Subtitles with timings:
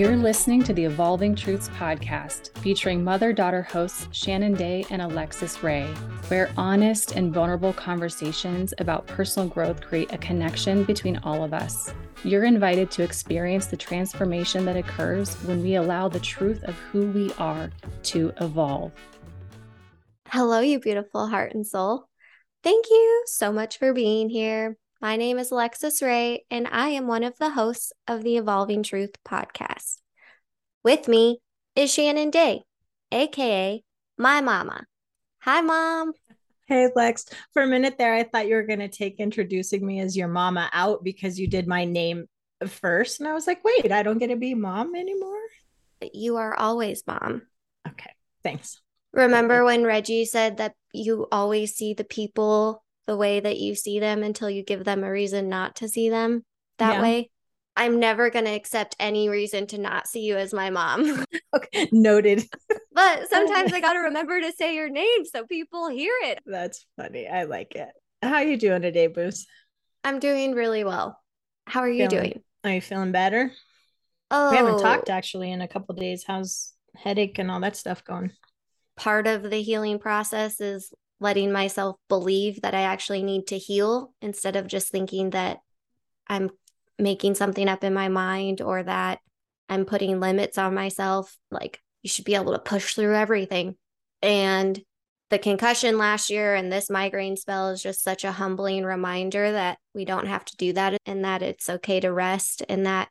[0.00, 5.62] You're listening to the Evolving Truths podcast, featuring mother daughter hosts Shannon Day and Alexus
[5.62, 5.84] Rae,
[6.28, 11.92] where honest and vulnerable conversations about personal growth create a connection between all of us.
[12.24, 17.08] You're invited to experience the transformation that occurs when we allow the truth of who
[17.08, 17.70] we are
[18.04, 18.92] to evolve.
[20.28, 22.08] Hello, you beautiful heart and soul.
[22.64, 24.78] Thank you so much for being here.
[25.02, 28.82] My name is Alexus Rae, and I am one of the hosts of the Evolving
[28.82, 29.96] Truth podcast.
[30.84, 31.38] With me
[31.74, 32.64] is Shannon Day,
[33.10, 33.82] aka
[34.18, 34.84] my mama.
[35.38, 36.12] Hi, mom.
[36.66, 37.24] Hey, Lex.
[37.54, 40.28] For a minute there, I thought you were going to take introducing me as your
[40.28, 42.26] mama out because you did my name
[42.66, 43.20] first.
[43.20, 45.40] And I was like, wait, I don't get to be mom anymore.
[46.12, 47.40] You are always mom.
[47.88, 48.12] Okay.
[48.42, 48.78] Thanks.
[49.14, 54.00] Remember when Reggie said that you always see the people the way that you see
[54.00, 56.44] them until you give them a reason not to see them
[56.78, 57.02] that yeah.
[57.02, 57.30] way.
[57.76, 61.24] I'm never going to accept any reason to not see you as my mom.
[61.56, 62.44] okay, noted.
[62.92, 66.40] but sometimes I got to remember to say your name so people hear it.
[66.44, 67.26] That's funny.
[67.28, 67.88] I like it.
[68.22, 69.46] How are you doing today, Booth?
[70.04, 71.18] I'm doing really well.
[71.66, 72.42] How are you feeling, doing?
[72.64, 73.52] Are you feeling better?
[74.30, 74.82] Oh, we haven't oh.
[74.82, 76.24] talked actually in a couple days.
[76.26, 78.32] How's headache and all that stuff going?
[78.96, 84.12] Part of the healing process is letting myself believe that I actually need to heal
[84.22, 85.58] instead of just thinking that
[86.26, 86.50] I'm
[86.98, 89.20] making something up in my mind or that
[89.68, 91.36] I'm putting limits on myself.
[91.50, 93.76] Like, you should be able to push through everything.
[94.22, 94.80] And
[95.30, 99.78] the concussion last year and this migraine spell is just such a humbling reminder that
[99.94, 103.08] we don't have to do that and that it's okay to rest and that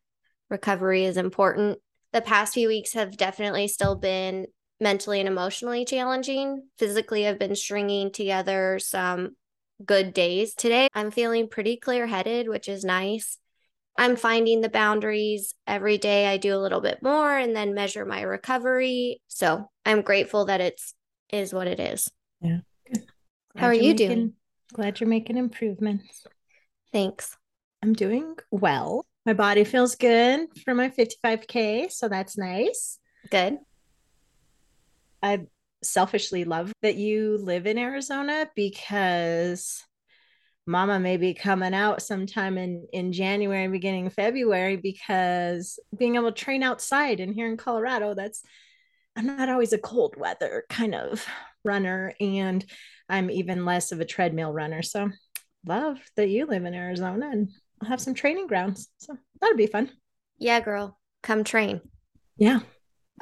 [0.50, 1.80] recovery is important.
[2.12, 4.48] The past few weeks have definitely still been
[4.80, 6.64] mentally and emotionally challenging.
[6.78, 9.36] Physically, I've been stringing together some
[9.84, 10.54] good days.
[10.54, 13.38] Today, I'm feeling pretty clear headed, which is nice.
[13.98, 16.28] I'm finding the boundaries every day.
[16.28, 19.22] I do a little bit more and then measure my recovery.
[19.28, 20.94] So I'm grateful that it's
[21.30, 22.10] is what it is.
[22.42, 22.60] Yeah.
[23.56, 24.34] How are you making, doing?
[24.74, 26.26] Glad you're making improvements.
[26.94, 27.36] Thanks.
[27.84, 29.06] I'm doing well.
[29.26, 31.92] My body feels good for my 55K.
[31.92, 33.00] So that's nice.
[33.30, 33.58] Good.
[35.22, 35.48] I
[35.84, 39.84] selfishly love that you live in Arizona because
[40.66, 46.44] mama may be coming out sometime in in January beginning February because being able to
[46.44, 48.44] train outside and here in Colorado that's
[49.16, 51.26] I'm not always a cold weather kind of
[51.66, 52.64] runner and
[53.08, 54.82] I'm even less of a treadmill runner.
[54.82, 55.10] So
[55.66, 57.50] love that you live in Arizona and
[57.82, 58.90] I'll have some training grounds.
[58.98, 59.90] So that'll be fun.
[60.38, 60.98] Yeah girl.
[61.24, 61.82] Come train.
[62.38, 62.60] Yeah.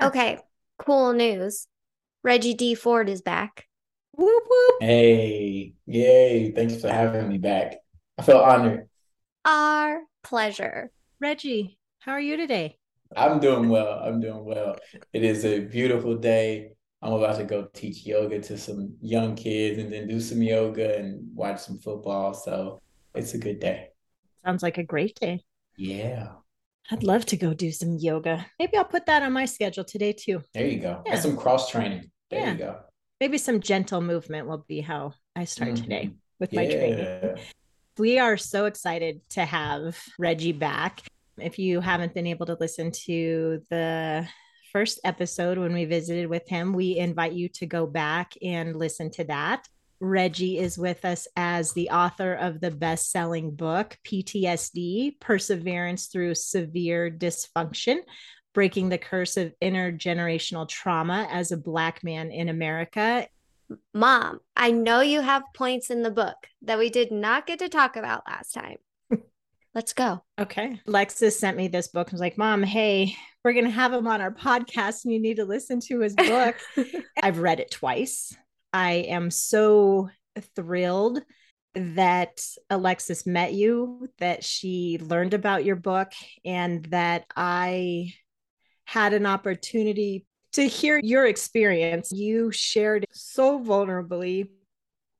[0.01, 0.39] Okay
[0.77, 1.67] cool news
[2.27, 2.75] Reggie D.
[2.75, 3.67] Ford is back.
[4.11, 4.81] Whoop, whoop.
[4.81, 6.51] Hey, yay.
[6.51, 7.77] Thanks for having me back.
[8.17, 8.89] I feel honored.
[9.45, 10.91] Our pleasure.
[11.21, 12.77] Reggie, how are you today?
[13.15, 14.01] I'm doing well.
[14.03, 14.75] I'm doing well.
[15.13, 16.73] It is a beautiful day.
[17.01, 20.97] I'm about to go teach yoga to some young kids and then do some yoga
[20.97, 22.33] and watch some football.
[22.33, 22.81] So
[23.15, 23.91] it's a good day.
[24.43, 25.45] Sounds like a great day.
[25.77, 26.31] Yeah.
[26.91, 28.45] I'd love to go do some yoga.
[28.59, 30.43] Maybe I'll put that on my schedule today too.
[30.53, 31.03] There you go.
[31.05, 31.13] Yeah.
[31.13, 32.11] And some cross training.
[32.29, 32.51] There yeah.
[32.51, 32.79] you go.
[33.19, 35.83] Maybe some gentle movement will be how I start mm-hmm.
[35.83, 36.61] today with yeah.
[36.61, 37.37] my training.
[37.97, 41.01] We are so excited to have Reggie back.
[41.39, 44.27] If you haven't been able to listen to the
[44.71, 49.09] first episode when we visited with him, we invite you to go back and listen
[49.11, 49.67] to that.
[49.99, 56.35] Reggie is with us as the author of the best selling book, PTSD Perseverance Through
[56.35, 58.01] Severe Dysfunction
[58.57, 63.27] breaking the curse of intergenerational trauma as a Black man in America.
[63.93, 67.69] Mom, I know you have points in the book that we did not get to
[67.69, 68.77] talk about last time.
[69.75, 70.23] Let's go.
[70.39, 70.81] Okay.
[70.87, 73.13] Lexus sent me this book and was like, Mom, hey,
[73.43, 76.15] we're going to have him on our podcast and you need to listen to his
[76.15, 76.55] book.
[77.21, 78.35] I've read it twice.
[78.73, 80.09] I am so
[80.55, 81.21] thrilled
[81.75, 82.41] that
[82.71, 86.11] Alexus met you, that she learned about your book,
[86.43, 88.13] and that I
[88.87, 92.09] had an opportunity to hear your experience.
[92.11, 94.47] You shared so vulnerably.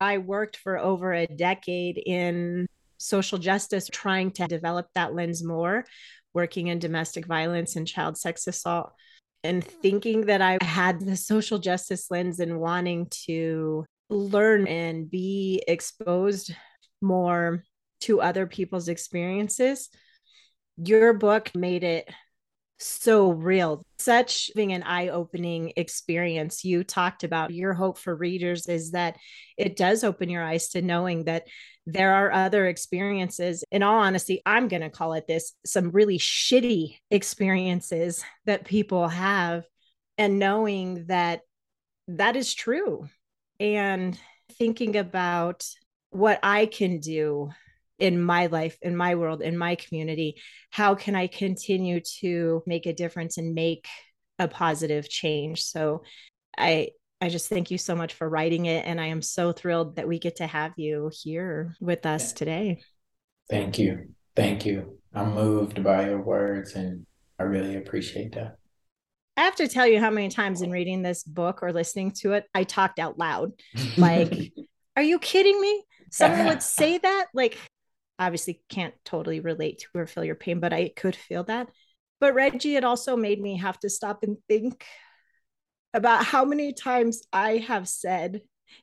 [0.00, 2.66] I worked for over a decade in
[2.96, 5.84] social justice, trying to develop that lens more,
[6.32, 8.92] working in domestic violence and child sex assault,
[9.44, 15.62] and thinking that I had the social justice lens and wanting to learn and be
[15.68, 16.54] exposed
[17.02, 17.64] more
[18.00, 19.90] to other people's experiences.
[20.78, 22.08] Your book made it
[22.78, 23.82] so real.
[23.98, 26.64] Such being an eye opening experience.
[26.64, 29.16] You talked about your hope for readers is that
[29.56, 31.46] it does open your eyes to knowing that
[31.86, 33.64] there are other experiences.
[33.70, 39.08] In all honesty, I'm going to call it this some really shitty experiences that people
[39.08, 39.64] have,
[40.16, 41.40] and knowing that
[42.08, 43.08] that is true.
[43.60, 44.18] And
[44.52, 45.66] thinking about
[46.10, 47.50] what I can do
[47.98, 50.40] in my life, in my world, in my community?
[50.70, 53.86] How can I continue to make a difference and make
[54.38, 55.62] a positive change?
[55.62, 56.02] So
[56.56, 56.90] I
[57.20, 58.86] I just thank you so much for writing it.
[58.86, 62.80] And I am so thrilled that we get to have you here with us today.
[63.50, 64.14] Thank you.
[64.36, 64.98] Thank you.
[65.12, 67.06] I'm moved by your words and
[67.38, 68.56] I really appreciate that.
[69.36, 72.32] I have to tell you how many times in reading this book or listening to
[72.32, 73.52] it, I talked out loud.
[73.96, 74.52] Like,
[74.96, 75.84] are you kidding me?
[76.10, 77.26] Someone would say that.
[77.32, 77.58] Like,
[78.18, 81.68] obviously can't totally relate to or feel your pain, but I could feel that.
[82.20, 84.84] But Reggie, it also made me have to stop and think
[85.94, 88.42] about how many times I have said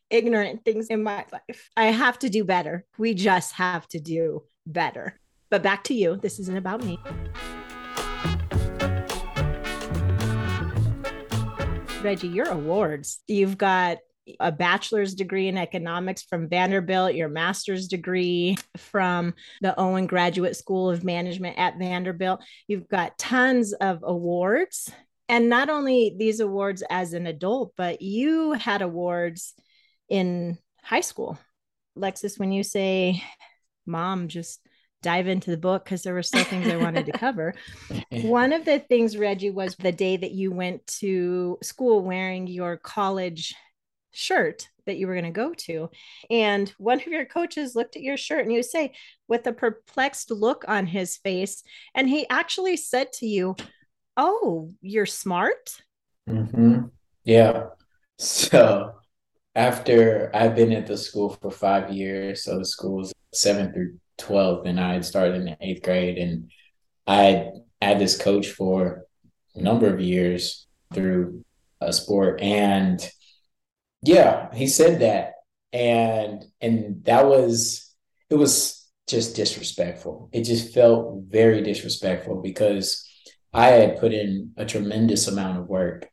[0.09, 1.69] ignorant things in my life.
[1.75, 2.85] I have to do better.
[2.97, 5.19] We just have to do better.
[5.49, 6.17] But back to you.
[6.17, 6.99] This isn't about me.
[12.01, 13.19] Reggie, your awards.
[13.27, 13.97] You've got
[14.39, 20.89] a bachelor's degree in economics from Vanderbilt, your master's degree from the Owen Graduate School
[20.89, 22.43] of Management at Vanderbilt.
[22.67, 24.91] You've got tons of awards.
[25.27, 29.53] And not only these awards as an adult, but you had awards
[30.09, 31.37] in high school.
[31.97, 33.23] Lexus, when you say,
[33.85, 34.59] Mom, just
[35.01, 37.53] dive into the book because there were still things I wanted to cover.
[38.11, 42.77] One of the things, Reggie, was the day that you went to school wearing your
[42.77, 43.55] college
[44.15, 45.89] shirt that you were going to go to.
[46.29, 48.93] And one of your coaches looked at your shirt and you say,
[49.27, 51.63] with a perplexed look on his face,
[51.93, 53.55] and he actually said to you,
[54.17, 55.81] Oh, you're smart?
[56.29, 56.85] Mm-hmm.
[57.25, 57.67] Yeah.
[58.17, 58.93] So
[59.55, 63.97] after I've been at the school for five years, so the school was seventh through
[64.19, 66.49] 12th, and I had started in the eighth grade, and
[67.07, 67.49] I
[67.81, 69.05] had this coach for
[69.55, 71.43] a number of years through
[71.81, 72.41] a sport.
[72.41, 73.05] And
[74.05, 75.33] yeah, he said that.
[75.73, 77.93] And and that was
[78.29, 80.29] it was just disrespectful.
[80.31, 83.07] It just felt very disrespectful because
[83.53, 86.09] I had put in a tremendous amount of work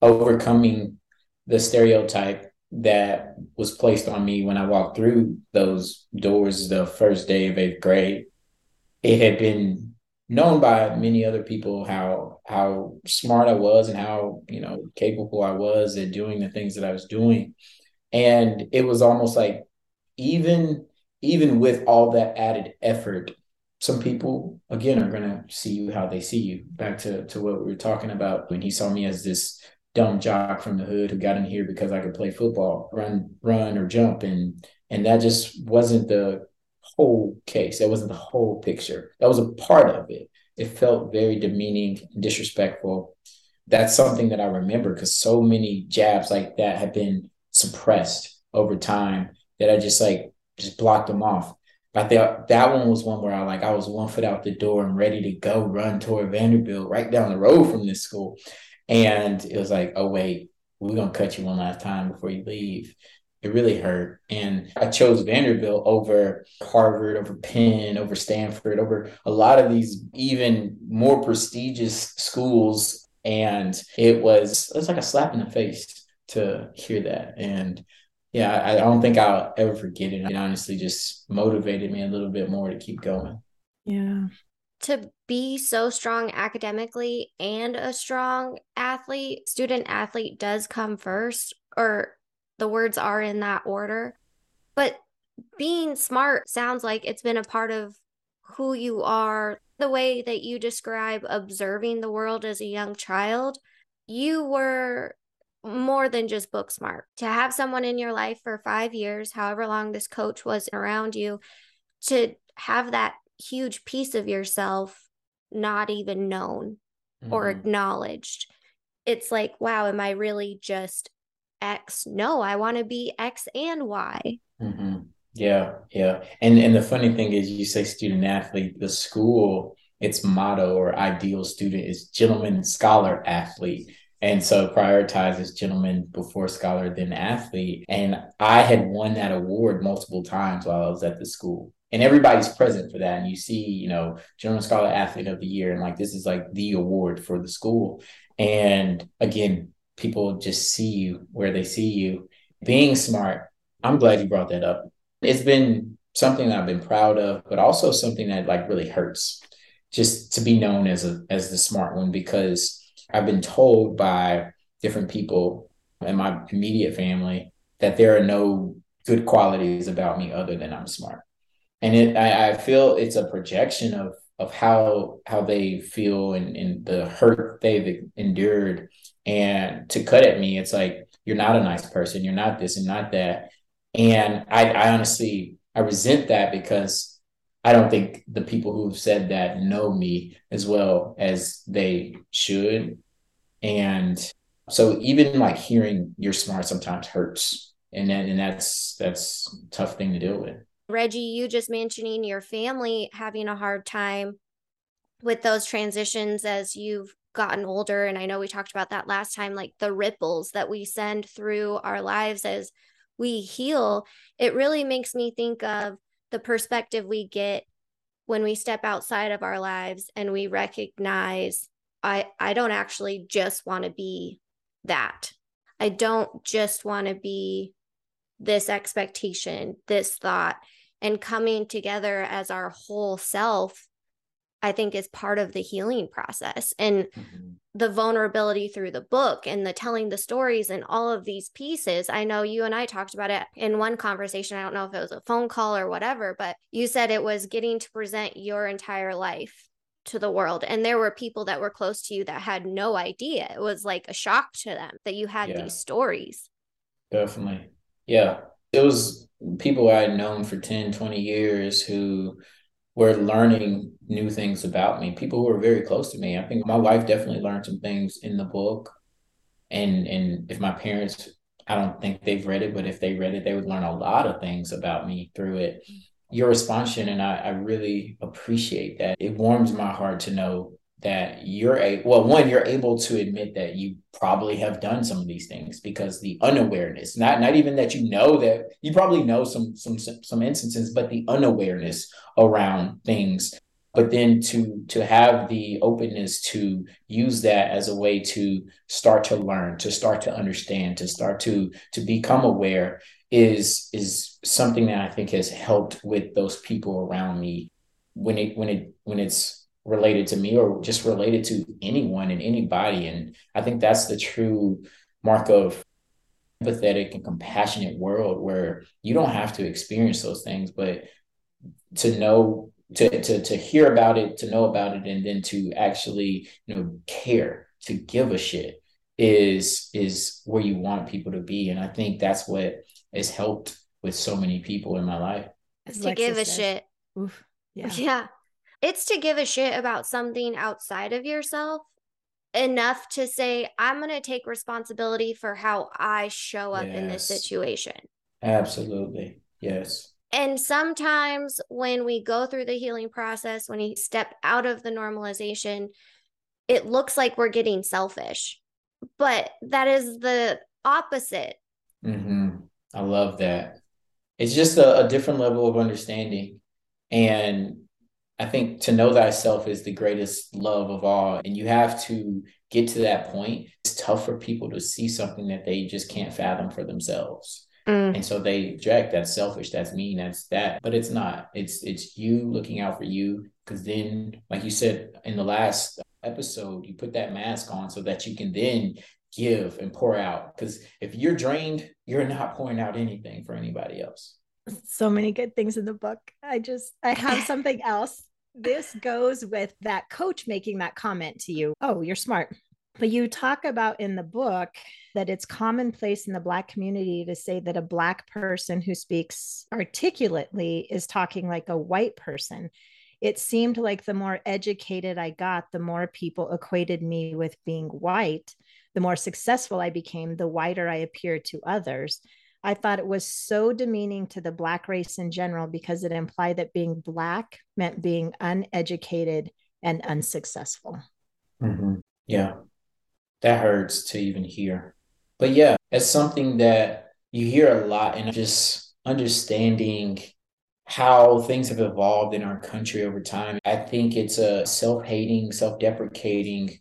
[0.00, 0.98] overcoming
[1.46, 7.28] the stereotype that was placed on me when I walked through those doors the first
[7.28, 8.26] day of eighth grade.
[9.02, 9.93] It had been
[10.34, 15.42] known by many other people how how smart I was and how you know capable
[15.42, 17.54] I was at doing the things that I was doing,
[18.12, 19.62] and it was almost like
[20.16, 20.86] even
[21.22, 23.30] even with all that added effort,
[23.80, 26.64] some people again are gonna see you how they see you.
[26.70, 29.62] Back to to what we were talking about when he saw me as this
[29.94, 33.36] dumb jock from the hood who got in here because I could play football, run,
[33.42, 36.46] run or jump, and and that just wasn't the
[36.96, 37.78] whole case.
[37.78, 39.12] That wasn't the whole picture.
[39.20, 40.30] That was a part of it.
[40.56, 43.16] It felt very demeaning and disrespectful.
[43.66, 48.76] That's something that I remember because so many jabs like that have been suppressed over
[48.76, 51.54] time that I just like just blocked them off.
[51.92, 54.54] But that that one was one where I like I was one foot out the
[54.54, 58.36] door and ready to go run toward Vanderbilt right down the road from this school.
[58.88, 60.50] And it was like, oh wait,
[60.80, 62.94] we're gonna cut you one last time before you leave
[63.44, 64.20] it really hurt.
[64.30, 70.02] And I chose Vanderbilt over Harvard, over Penn, over Stanford, over a lot of these
[70.14, 73.06] even more prestigious schools.
[73.22, 77.34] And it was it was like a slap in the face to hear that.
[77.36, 77.84] And
[78.32, 80.22] yeah, I, I don't think I'll ever forget it.
[80.22, 83.42] It honestly just motivated me a little bit more to keep going.
[83.84, 84.28] Yeah.
[84.80, 92.16] To be so strong academically and a strong athlete, student athlete does come first, or
[92.58, 94.16] the words are in that order.
[94.74, 94.98] But
[95.58, 97.96] being smart sounds like it's been a part of
[98.56, 103.58] who you are, the way that you describe observing the world as a young child.
[104.06, 105.16] You were
[105.64, 107.06] more than just book smart.
[107.16, 111.14] To have someone in your life for five years, however long this coach was around
[111.14, 111.40] you,
[112.02, 115.08] to have that huge piece of yourself
[115.50, 116.76] not even known
[117.22, 117.32] mm-hmm.
[117.32, 118.52] or acknowledged.
[119.06, 121.10] It's like, wow, am I really just
[121.60, 122.06] X.
[122.06, 124.38] No, I want to be X and Y.
[124.60, 124.98] Mm-hmm.
[125.34, 126.22] Yeah, yeah.
[126.40, 128.78] And and the funny thing is, you say student athlete.
[128.78, 133.90] The school, its motto or ideal student is gentleman, scholar, athlete.
[134.22, 137.84] And so prioritizes gentleman before scholar, then athlete.
[137.88, 141.72] And I had won that award multiple times while I was at the school.
[141.94, 143.20] and everybody's present for that.
[143.20, 146.26] And you see, you know, Gentleman Scholar Athlete of the Year, and like this is
[146.26, 148.02] like the award for the school.
[148.36, 152.28] And again, people just see you where they see you.
[152.64, 153.48] Being smart,
[153.82, 154.88] I'm glad you brought that up.
[155.22, 159.42] It's been something that I've been proud of, but also something that like really hurts
[159.92, 162.82] just to be known as a as the smart one because
[163.12, 164.50] I've been told by
[164.82, 165.70] different people
[166.00, 170.86] in my immediate family that there are no good qualities about me other than I'm
[170.86, 171.20] smart.
[171.80, 176.56] And it I, I feel it's a projection of of how how they feel and,
[176.56, 178.88] and the hurt they've endured.
[179.26, 182.76] And to cut at me, it's like you're not a nice person, you're not this
[182.76, 183.50] and not that.
[183.94, 187.20] And I, I honestly I resent that because
[187.64, 192.98] I don't think the people who've said that know me as well as they should.
[193.62, 194.32] And
[194.68, 197.72] so even like hearing you're smart sometimes hurts.
[197.92, 200.56] And and that's that's tough thing to deal with.
[200.88, 204.38] Reggie, you just mentioning your family having a hard time
[205.22, 208.06] with those transitions as you've gotten older.
[208.06, 211.28] And I know we talked about that last time, like the ripples that we send
[211.28, 212.70] through our lives as
[213.18, 214.06] we heal.
[214.38, 215.96] It really makes me think of
[216.30, 217.64] the perspective we get
[218.26, 221.68] when we step outside of our lives and we recognize
[222.02, 224.40] I I don't actually just want to be
[224.84, 225.32] that.
[225.78, 227.72] I don't just want to be
[228.40, 230.56] this expectation, this thought
[231.04, 233.86] and coming together as our whole self
[234.64, 236.72] I think is part of the healing process.
[236.78, 237.50] And mm-hmm.
[237.74, 242.08] the vulnerability through the book and the telling the stories and all of these pieces.
[242.08, 244.56] I know you and I talked about it in one conversation.
[244.56, 247.22] I don't know if it was a phone call or whatever, but you said it
[247.22, 249.68] was getting to present your entire life
[250.06, 250.64] to the world.
[250.66, 253.52] And there were people that were close to you that had no idea.
[253.54, 255.60] It was like a shock to them that you had yeah.
[255.60, 256.48] these stories.
[257.10, 257.68] Definitely.
[258.06, 258.40] Yeah.
[258.72, 259.28] It was
[259.58, 262.38] people I had known for 10, 20 years who
[262.94, 265.12] were learning new things about me.
[265.12, 266.38] People who were very close to me.
[266.38, 268.92] I think my wife definitely learned some things in the book.
[269.70, 271.30] And and if my parents,
[271.66, 273.96] I don't think they've read it, but if they read it, they would learn a
[273.96, 275.82] lot of things about me through it.
[276.30, 279.16] Your response, and I, I really appreciate that.
[279.20, 280.72] It warms my heart to know
[281.04, 285.18] that you're a well one you're able to admit that you probably have done some
[285.18, 289.22] of these things because the unawareness not not even that you know that you probably
[289.22, 293.54] know some some some instances but the unawareness around things.
[293.92, 299.24] But then to to have the openness to use that as a way to start
[299.24, 304.86] to learn to start to understand to start to to become aware is is something
[304.86, 307.70] that i think has helped with those people around me
[308.14, 312.40] when it when it when it's related to me or just related to anyone and
[312.40, 313.06] anybody.
[313.06, 314.84] And I think that's the true
[315.22, 315.84] mark of
[316.62, 321.04] empathetic and compassionate world where you don't have to experience those things, but
[321.96, 325.72] to know to to to hear about it, to know about it, and then to
[325.72, 328.80] actually, you know, care, to give a shit
[329.18, 331.70] is is where you want people to be.
[331.70, 332.76] And I think that's what
[333.14, 335.48] has helped with so many people in my life.
[336.02, 336.84] to give a shit.
[337.18, 337.44] Oof.
[337.74, 337.90] Yeah.
[337.96, 338.26] Yeah
[338.84, 341.80] it's to give a shit about something outside of yourself
[342.52, 346.96] enough to say i'm going to take responsibility for how i show up yes.
[346.96, 347.96] in this situation.
[348.42, 349.40] Absolutely.
[349.58, 350.12] Yes.
[350.30, 354.90] And sometimes when we go through the healing process when we step out of the
[354.90, 355.88] normalization
[356.68, 358.60] it looks like we're getting selfish
[359.18, 361.56] but that is the opposite.
[362.04, 362.56] Mm-hmm.
[362.92, 363.78] i love that.
[364.36, 366.60] It's just a, a different level of understanding
[367.10, 367.83] and
[368.38, 371.40] I think to know thyself is the greatest love of all.
[371.44, 373.68] And you have to get to that point.
[373.84, 377.68] It's tough for people to see something that they just can't fathom for themselves.
[377.86, 378.16] Mm.
[378.16, 380.80] And so they project that's selfish, that's mean, that's that.
[380.82, 381.50] But it's not.
[381.54, 383.46] It's it's you looking out for you.
[383.66, 388.02] Cause then, like you said in the last episode, you put that mask on so
[388.02, 388.94] that you can then
[389.36, 390.54] give and pour out.
[390.54, 394.36] Because if you're drained, you're not pouring out anything for anybody else
[394.86, 396.18] so many good things in the book.
[396.42, 398.22] I just I have something else.
[398.54, 401.74] This goes with that coach making that comment to you.
[401.80, 402.54] Oh, you're smart.
[402.98, 404.68] But you talk about in the book
[405.16, 409.66] that it's commonplace in the Black community to say that a Black person who speaks
[409.72, 412.70] articulately is talking like a white person.
[413.20, 417.88] It seemed like the more educated I got, the more people equated me with being
[417.88, 418.54] white.
[418.94, 422.20] The more successful I became, the whiter I appeared to others.
[422.64, 426.56] I thought it was so demeaning to the Black race in general because it implied
[426.56, 429.50] that being Black meant being uneducated
[429.82, 430.98] and unsuccessful.
[431.62, 431.96] Mm-hmm.
[432.26, 432.54] Yeah,
[433.42, 434.94] that hurts to even hear.
[435.38, 440.20] But yeah, it's something that you hear a lot, and just understanding
[440.86, 443.58] how things have evolved in our country over time.
[443.66, 446.78] I think it's a self hating, self deprecating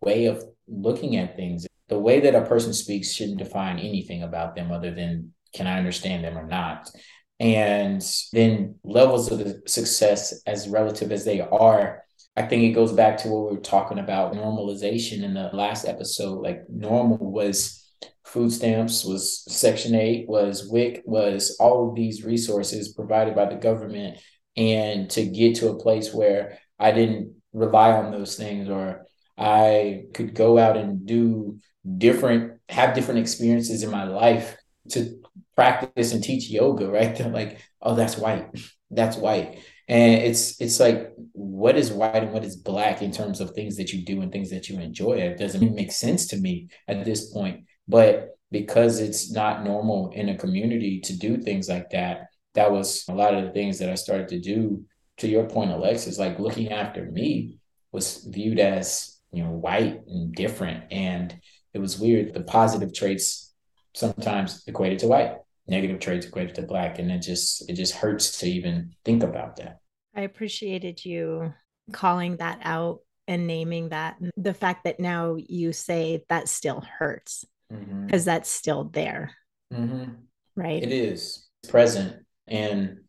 [0.00, 1.66] way of looking at things.
[1.88, 5.78] The way that a person speaks shouldn't define anything about them other than can I
[5.78, 6.90] understand them or not.
[7.38, 8.02] And
[8.32, 12.02] then levels of success, as relative as they are,
[12.36, 15.86] I think it goes back to what we were talking about normalization in the last
[15.86, 16.42] episode.
[16.42, 17.82] Like normal was
[18.24, 23.56] food stamps, was Section 8, was WIC, was all of these resources provided by the
[23.56, 24.18] government.
[24.56, 29.06] And to get to a place where I didn't rely on those things or
[29.38, 31.58] I could go out and do
[31.98, 34.56] different, have different experiences in my life
[34.90, 35.22] to
[35.54, 37.16] practice and teach yoga, right?
[37.16, 38.48] They're like, oh, that's white.
[38.90, 39.60] That's white.
[39.88, 43.76] And it's it's like what is white and what is black in terms of things
[43.76, 45.12] that you do and things that you enjoy.
[45.14, 45.74] It doesn't mm-hmm.
[45.74, 47.66] make sense to me at this point.
[47.86, 53.04] But because it's not normal in a community to do things like that, that was
[53.08, 54.84] a lot of the things that I started to do.
[55.18, 57.58] To your point, Alexus, like looking after me
[57.90, 60.92] was viewed as, you know, white and different.
[60.92, 61.34] And
[61.76, 62.32] it was weird.
[62.32, 63.52] The positive traits
[63.94, 65.34] sometimes equated to white,
[65.68, 66.98] negative traits equated to black.
[66.98, 69.80] And it just it just hurts to even think about that.
[70.14, 71.52] I appreciated you
[71.92, 74.16] calling that out and naming that.
[74.38, 78.24] The fact that now you say that still hurts because mm-hmm.
[78.24, 79.32] that's still there.
[79.70, 80.12] Mm-hmm.
[80.56, 80.82] Right.
[80.82, 82.24] It is present.
[82.46, 83.00] And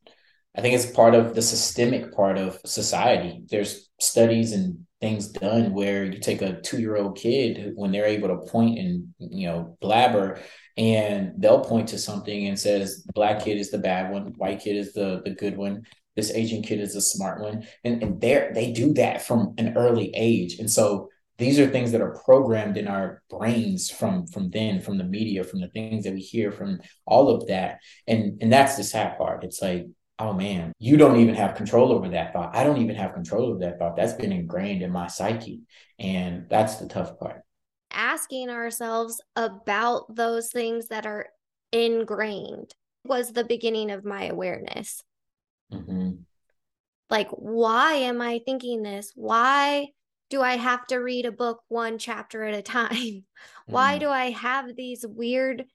[0.57, 3.45] I think it's part of the systemic part of society.
[3.49, 8.05] There's studies and things done where you take a two year old kid when they're
[8.05, 10.39] able to point and you know blabber
[10.75, 14.75] and they'll point to something and says black kid is the bad one white kid
[14.75, 15.83] is the the good one
[16.15, 19.77] this asian kid is a smart one and and they they do that from an
[19.77, 20.59] early age.
[20.59, 24.97] And so these are things that are programmed in our brains from from then from
[24.97, 27.79] the media from the things that we hear from all of that.
[28.07, 29.43] And and that's the sad part.
[29.43, 29.87] It's like
[30.19, 33.45] oh man you don't even have control over that thought i don't even have control
[33.45, 35.61] over that thought that's been ingrained in my psyche
[35.99, 37.41] and that's the tough part
[37.91, 41.27] asking ourselves about those things that are
[41.71, 45.03] ingrained was the beginning of my awareness
[45.71, 46.11] mm-hmm.
[47.09, 49.87] like why am i thinking this why
[50.29, 53.23] do I have to read a book one chapter at a time?
[53.65, 53.99] Why mm.
[53.99, 55.65] do I have these weird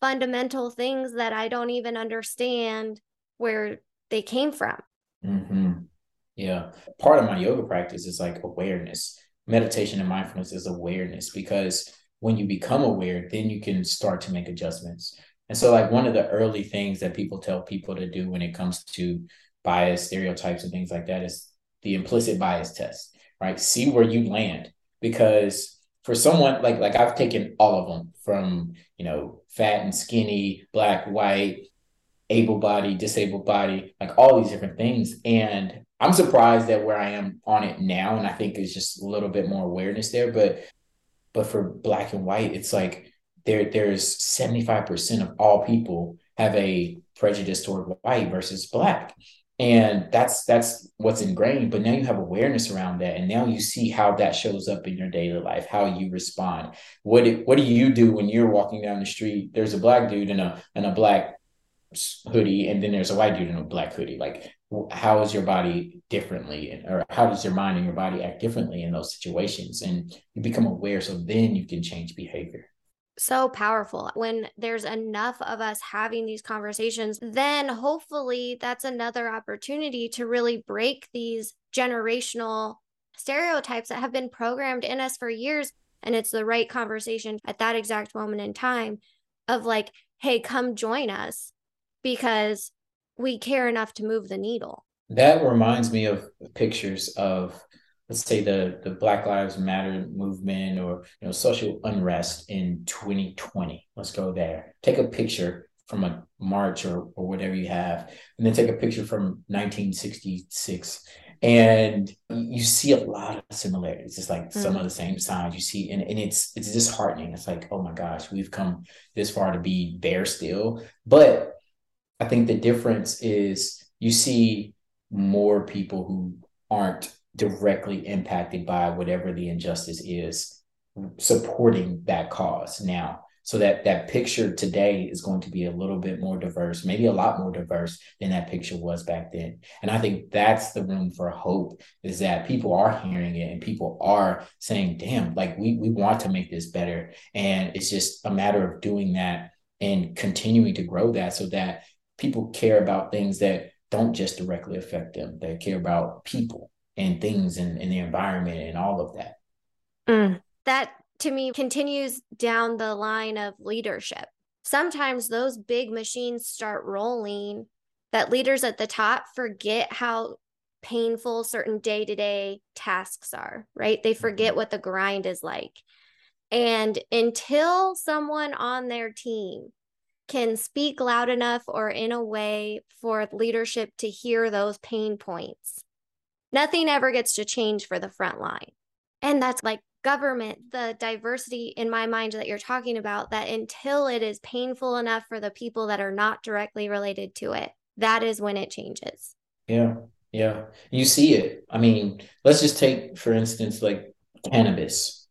[0.00, 3.00] fundamental things that I don't even understand
[3.38, 4.76] where they came from?
[5.24, 5.72] Mm-hmm.
[6.36, 6.72] Yeah.
[6.98, 9.18] Part of my yoga practice is like awareness.
[9.46, 14.32] Meditation and mindfulness is awareness because when you become aware, then you can start to
[14.32, 15.18] make adjustments.
[15.48, 18.42] And so, like, one of the early things that people tell people to do when
[18.42, 19.24] it comes to
[19.64, 21.50] bias, stereotypes, and things like that is
[21.82, 23.58] the implicit bias test right?
[23.58, 28.72] See where you land because for someone like like I've taken all of them from
[28.96, 31.67] you know fat and skinny, black, white,
[32.30, 37.10] able body, disabled body, like all these different things, and I'm surprised that where I
[37.10, 40.32] am on it now, and I think it's just a little bit more awareness there,
[40.32, 40.64] but
[41.32, 43.12] but for black and white, it's like
[43.44, 49.14] there there's 75% of all people have a prejudice toward white versus black.
[49.60, 53.60] And that's that's what's ingrained but now you have awareness around that and now you
[53.60, 56.76] see how that shows up in your daily life how you respond.
[57.02, 59.50] What do, what do you do when you're walking down the street?
[59.52, 61.37] There's a black dude and a and a black
[62.30, 64.52] hoodie and then there's a white dude in a black hoodie like
[64.90, 68.82] how is your body differently or how does your mind and your body act differently
[68.82, 72.66] in those situations and you become aware so then you can change behavior
[73.18, 74.10] so powerful.
[74.14, 80.62] When there's enough of us having these conversations, then hopefully that's another opportunity to really
[80.66, 82.76] break these generational
[83.16, 85.72] stereotypes that have been programmed in us for years.
[86.02, 88.98] And it's the right conversation at that exact moment in time
[89.48, 91.52] of like, hey, come join us
[92.02, 92.72] because
[93.16, 94.84] we care enough to move the needle.
[95.10, 97.60] That reminds me of pictures of
[98.08, 103.86] let's say the the Black Lives Matter movement or you know social unrest in 2020.
[103.96, 104.74] Let's go there.
[104.82, 108.74] Take a picture from a march or or whatever you have, and then take a
[108.74, 111.06] picture from 1966.
[111.40, 114.18] And you see a lot of similarities.
[114.18, 114.52] It's like mm.
[114.52, 117.32] some of the same signs you see, and, and it's it's disheartening.
[117.32, 118.84] It's like, oh my gosh, we've come
[119.14, 120.82] this far to be there still.
[121.06, 121.57] But
[122.20, 124.74] I think the difference is you see
[125.10, 126.34] more people who
[126.70, 130.62] aren't directly impacted by whatever the injustice is
[131.18, 132.80] supporting that cause.
[132.80, 136.84] Now so that that picture today is going to be a little bit more diverse
[136.84, 139.60] maybe a lot more diverse than that picture was back then.
[139.80, 143.62] And i think that's the room for hope is that people are hearing it and
[143.62, 147.14] people are saying damn like we we want to make this better.
[147.34, 151.84] And it's just a matter of doing that and continuing to grow that so that
[152.18, 157.20] people care about things that don't just directly affect them, They care about people and
[157.20, 159.36] things and, and the environment and all of that.
[160.08, 160.40] Mm.
[160.66, 164.26] That to me continues down the line of leadership.
[164.64, 167.66] Sometimes those big machines start rolling
[168.12, 170.36] that leaders at the top forget how
[170.82, 174.02] painful certain day to day tasks are, right?
[174.02, 174.56] They forget mm-hmm.
[174.56, 175.72] what the grind is like.
[176.50, 179.68] And until someone on their team
[180.28, 185.82] can speak loud enough or in a way for leadership to hear those pain points,
[186.52, 188.70] nothing ever gets to change for the front line.
[189.22, 194.06] And that's like government, the diversity in my mind that you're talking about, that until
[194.06, 198.22] it is painful enough for the people that are not directly related to it, that
[198.22, 199.34] is when it changes.
[199.66, 199.96] Yeah.
[200.30, 200.64] Yeah.
[200.90, 201.64] You see it.
[201.70, 204.14] I mean, let's just take, for instance, like
[204.50, 205.26] cannabis.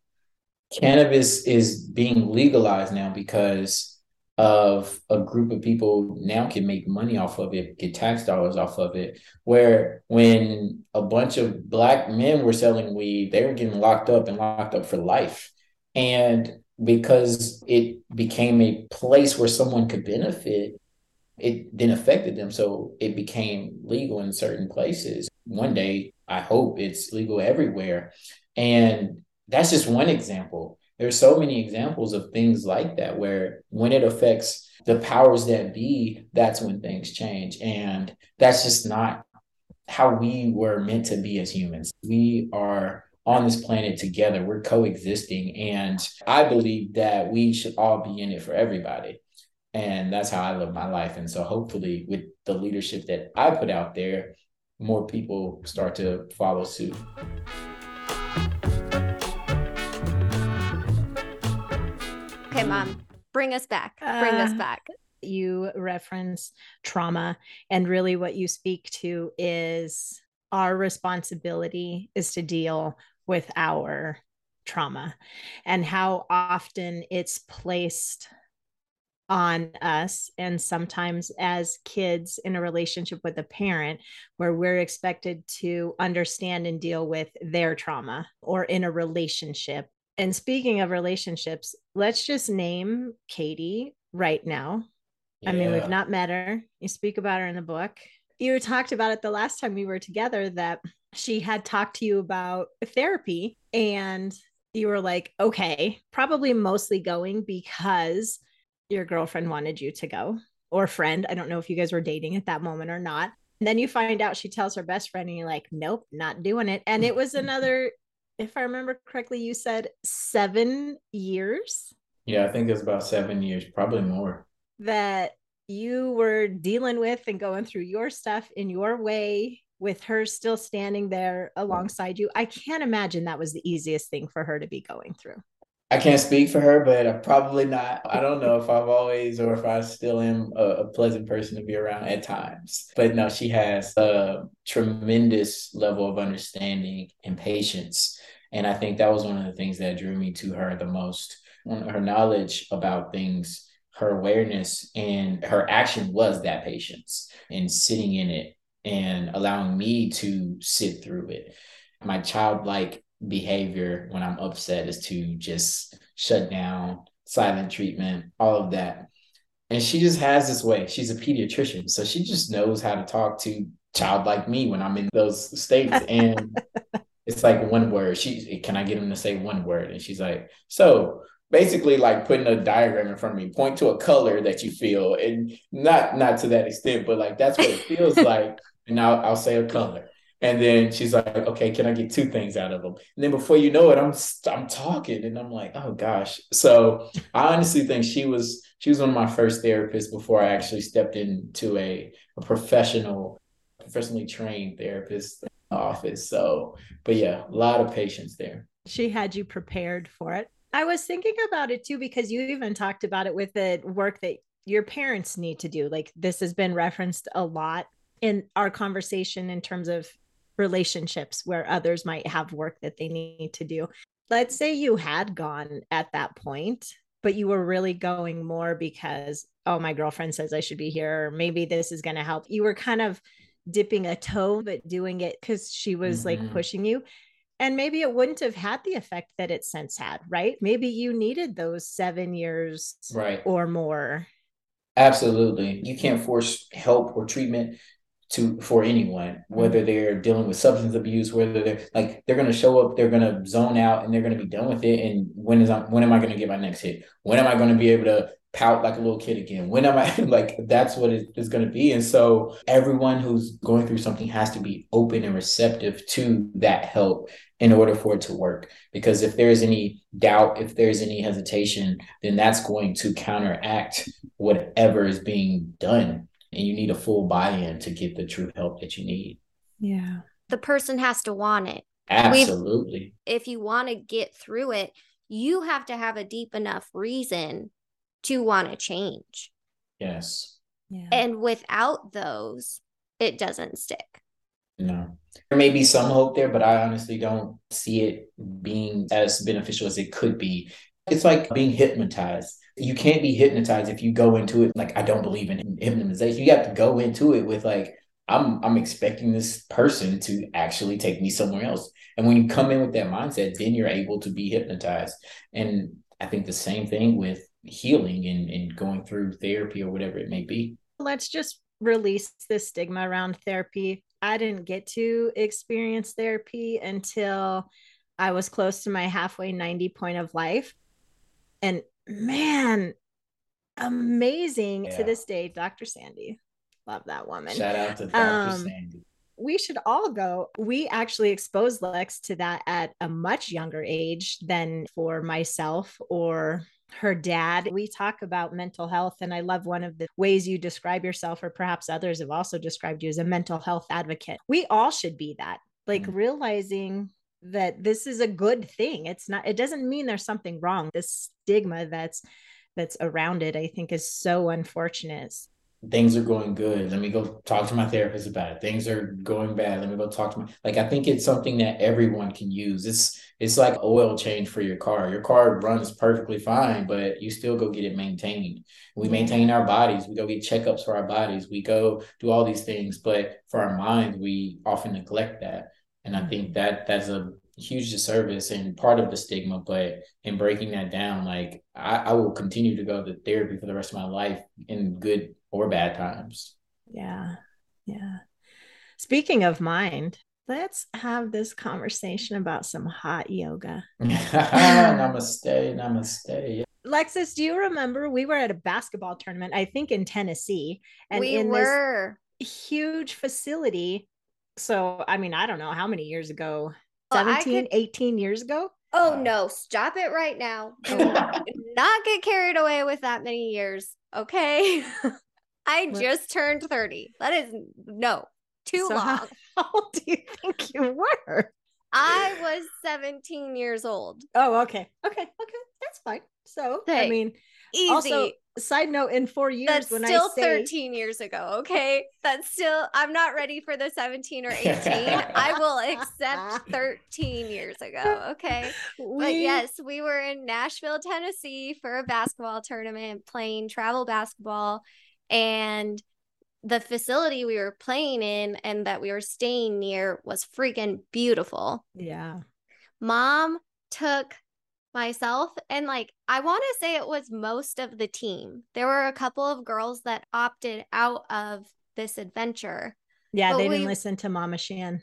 [0.80, 3.97] Cannabis is being legalized now because
[4.38, 8.56] of a group of people now can make money off of it, get tax dollars
[8.56, 9.20] off of it.
[9.44, 14.28] Where when a bunch of black men were selling weed, they were getting locked up
[14.28, 15.52] and locked up for life.
[15.96, 20.80] And because it became a place where someone could benefit,
[21.40, 22.52] it then affected them.
[22.52, 25.30] So it became legal in certain places.
[25.46, 28.14] One day, I hope it's legal everywhere.
[28.56, 30.78] And that's just one example.
[31.00, 35.74] There's so many examples of things like that where when it affects the powers that
[35.74, 37.58] be, that's when things change.
[37.62, 39.26] And that's just not
[39.88, 41.92] how we were meant to be as humans.
[42.04, 45.56] We are on this planet together, we're coexisting.
[45.58, 49.20] And I believe that we should all be in it for everybody.
[49.74, 51.18] And that's how I live my life.
[51.18, 54.34] And so hopefully, with the leadership that I put out there,
[54.80, 56.96] more people start to follow suit.
[62.58, 64.00] Okay, mom, bring us back.
[64.00, 64.88] Bring uh, us back.
[65.22, 67.38] You reference trauma,
[67.70, 70.20] and really what you speak to is
[70.52, 74.18] our responsibility is to deal with our
[74.66, 75.14] trauma
[75.68, 78.28] and how often it's placed
[79.30, 84.00] on us and sometimes as kids in a relationship with a parent
[84.38, 90.36] where we're expected to understand and deal with their trauma or in a relationship and
[90.36, 94.84] speaking of relationships, let's just name Katie right now.
[95.42, 95.52] Yeah.
[95.52, 96.64] I mean, we've not met her.
[96.80, 97.98] You speak about her in the book.
[98.40, 100.80] You talked about it the last time we were together that
[101.14, 104.34] she had talked to you about therapy and
[104.74, 108.40] you were like, okay, probably mostly going because
[108.90, 110.40] your girlfriend wanted you to go
[110.72, 111.26] or friend.
[111.30, 113.32] I don't know if you guys were dating at that moment or not.
[113.60, 116.44] And then you find out she tells her best friend, and you're like, nope, not
[116.44, 116.84] doing it.
[116.86, 117.92] And it was another
[118.38, 121.94] if I remember correctly, you said seven years.
[122.26, 124.46] Yeah, I think it's about seven years, probably more.
[124.80, 125.32] That
[125.68, 130.58] you were dealing with and going through your stuff in your way with her still
[130.58, 132.30] standing there alongside you.
[132.36, 135.42] I can't imagine that was the easiest thing for her to be going through.
[135.90, 138.02] I can't speak for her, but i probably not.
[138.06, 141.58] I don't know if I've always or if I still am a, a, pleasant person
[141.58, 142.92] to be around at times.
[142.96, 148.20] But no, she has a tremendous level of understanding and patience.
[148.52, 150.86] And I think that was one of the things that drew me to her the
[150.86, 151.38] most.
[151.66, 158.30] Her knowledge about things, her awareness, and her action was that patience and sitting in
[158.30, 161.56] it and allowing me to sit through it.
[162.04, 168.72] My childlike behavior when I'm upset is to just shut down, silent treatment, all of
[168.72, 169.08] that.
[169.70, 170.88] And she just has this way.
[170.88, 171.90] She's a pediatrician.
[171.90, 175.62] So she just knows how to talk to child like me when I'm in those
[175.62, 175.94] states.
[176.08, 176.58] And
[177.26, 178.18] it's like one word.
[178.18, 179.92] She can I get him to say one word?
[179.92, 183.90] And she's like, so basically like putting a diagram in front of me, point to
[183.90, 185.16] a color that you feel.
[185.16, 188.58] And not not to that extent, but like that's what it feels like.
[188.88, 190.10] And I'll I'll say a color.
[190.42, 192.94] And then she's like, okay, can I get two things out of them?
[193.16, 194.14] And then before you know it, I'm
[194.52, 196.40] I'm talking and I'm like, oh gosh.
[196.54, 200.50] So I honestly think she was she was one of my first therapists before I
[200.50, 203.42] actually stepped into a, a professional,
[203.80, 206.30] professionally trained therapist office.
[206.30, 208.68] So, but yeah, a lot of patience there.
[208.86, 210.50] She had you prepared for it.
[210.72, 214.22] I was thinking about it too because you even talked about it with the work
[214.22, 215.90] that your parents need to do.
[215.90, 217.88] Like this has been referenced a lot
[218.22, 220.08] in our conversation in terms of
[220.58, 223.88] relationships where others might have work that they need to do.
[224.30, 226.88] Let's say you had gone at that point,
[227.24, 231.28] but you were really going more because, oh, my girlfriend says I should be here,
[231.28, 232.46] or maybe this is going to help.
[232.50, 233.22] You were kind of
[233.70, 236.44] dipping a toe, but doing it because she was mm-hmm.
[236.44, 237.04] like pushing you.
[237.60, 240.58] And maybe it wouldn't have had the effect that it since had, right?
[240.62, 243.42] Maybe you needed those seven years right.
[243.46, 244.28] or more.
[244.96, 245.82] Absolutely.
[245.84, 247.78] You can't force help or treatment
[248.30, 249.86] to for anyone, whether mm-hmm.
[249.86, 253.78] they're dealing with substance abuse, whether they're like they're gonna show up, they're gonna zone
[253.78, 255.00] out, and they're gonna be done with it.
[255.00, 257.06] And when is I, when am I gonna get my next hit?
[257.24, 259.70] When am I gonna be able to pout like a little kid again?
[259.70, 261.94] When am I like that's what it is gonna be?
[261.94, 266.86] And so everyone who's going through something has to be open and receptive to that
[266.86, 268.70] help in order for it to work.
[268.92, 275.06] Because if there's any doubt, if there's any hesitation, then that's going to counteract whatever
[275.06, 278.98] is being done and you need a full buy-in to get the true help that
[278.98, 279.40] you need.
[279.80, 280.22] Yeah.
[280.50, 281.84] The person has to want it.
[282.10, 283.14] Absolutely.
[283.26, 284.92] We've, if you want to get through it,
[285.30, 287.70] you have to have a deep enough reason
[288.24, 289.52] to want to change.
[290.00, 290.58] Yes.
[290.90, 291.10] Yeah.
[291.12, 292.82] And without those,
[293.20, 294.22] it doesn't stick.
[294.80, 295.18] No.
[295.50, 299.86] There may be some hope there, but I honestly don't see it being as beneficial
[299.86, 300.72] as it could be.
[301.10, 305.02] It's like being hypnotized you can't be hypnotized if you go into it like I
[305.02, 306.46] don't believe in hypnotization.
[306.46, 307.96] You have to go into it with like
[308.28, 311.92] I'm I'm expecting this person to actually take me somewhere else.
[312.18, 315.16] And when you come in with that mindset, then you're able to be hypnotized.
[315.54, 320.18] And I think the same thing with healing and, and going through therapy or whatever
[320.18, 320.78] it may be.
[321.00, 324.04] Let's just release the stigma around therapy.
[324.22, 327.70] I didn't get to experience therapy until
[328.18, 330.74] I was close to my halfway 90 point of life.
[331.62, 332.94] And man,
[333.78, 334.98] amazing yeah.
[334.98, 335.86] to this day, Dr.
[335.86, 336.40] Sandy.
[336.86, 337.56] Love that woman.
[337.56, 338.52] Shout out to Dr.
[338.52, 339.04] Um, Sandy.
[339.40, 340.50] We should all go.
[340.58, 346.64] We actually exposed Lex to that at a much younger age than for myself or
[346.94, 347.70] her dad.
[347.72, 351.44] We talk about mental health, and I love one of the ways you describe yourself,
[351.44, 354.40] or perhaps others have also described you as a mental health advocate.
[354.48, 356.16] We all should be that, like mm-hmm.
[356.16, 357.10] realizing
[357.44, 359.06] that this is a good thing.
[359.06, 360.90] It's not, it doesn't mean there's something wrong.
[360.94, 362.22] This stigma that's
[362.76, 365.34] that's around it, I think is so unfortunate.
[365.92, 366.92] Things are going good.
[366.92, 368.62] Let me go talk to my therapist about it.
[368.62, 369.80] Things are going bad.
[369.80, 372.86] Let me go talk to my like I think it's something that everyone can use.
[372.86, 375.10] It's it's like oil change for your car.
[375.10, 378.66] Your car runs perfectly fine, but you still go get it maintained.
[378.96, 380.08] We maintain our bodies.
[380.08, 381.48] We go get checkups for our bodies.
[381.50, 385.70] We go do all these things, but for our minds, we often neglect that.
[386.08, 386.30] And I mm.
[386.30, 389.60] think that that's a huge disservice and part of the stigma.
[389.60, 393.66] But in breaking that down, like I, I will continue to go to therapy for
[393.66, 396.56] the rest of my life in good or bad times.
[396.90, 397.36] Yeah.
[397.86, 398.18] Yeah.
[398.98, 400.18] Speaking of mind,
[400.48, 403.84] let's have this conversation about some hot yoga.
[404.02, 406.64] namaste, namaste.
[406.86, 410.80] Lexus, do you remember we were at a basketball tournament, I think in Tennessee,
[411.12, 412.18] and we in were.
[412.40, 414.08] this huge facility
[414.58, 416.74] so, I mean, I don't know how many years ago,
[417.14, 417.68] 17, could...
[417.72, 418.72] 18 years ago.
[418.94, 420.74] Oh, no, stop it right now.
[420.90, 423.90] not get carried away with that many years.
[424.16, 424.84] Okay.
[425.66, 426.02] I what?
[426.02, 427.14] just turned 30.
[427.20, 427.54] That is
[427.86, 428.26] no,
[428.66, 429.06] too so long.
[429.06, 431.52] How, how old do you think you were?
[431.92, 434.22] I was 17 years old.
[434.36, 434.90] Oh, okay.
[435.06, 435.22] Okay.
[435.22, 435.60] Okay.
[435.82, 436.22] That's fine.
[436.46, 437.34] So, hey, I mean,
[437.74, 437.90] Easy.
[437.92, 441.58] Also, side note, in four years, that's when still I say, 13 years ago.
[441.60, 442.88] Okay, that's still.
[442.94, 444.68] I'm not ready for the 17 or 18.
[444.76, 448.30] I will accept 13 years ago.
[448.32, 454.06] Okay, we, but yes, we were in Nashville, Tennessee, for a basketball tournament, playing travel
[454.06, 454.82] basketball,
[455.30, 456.02] and
[456.64, 461.86] the facility we were playing in and that we were staying near was freaking beautiful.
[461.96, 462.42] Yeah.
[463.00, 463.60] Mom
[463.92, 464.34] took
[464.94, 468.64] myself and like I want to say it was most of the team.
[468.74, 472.96] There were a couple of girls that opted out of this adventure.
[473.34, 475.02] Yeah, they didn't we, listen to Mama Shan.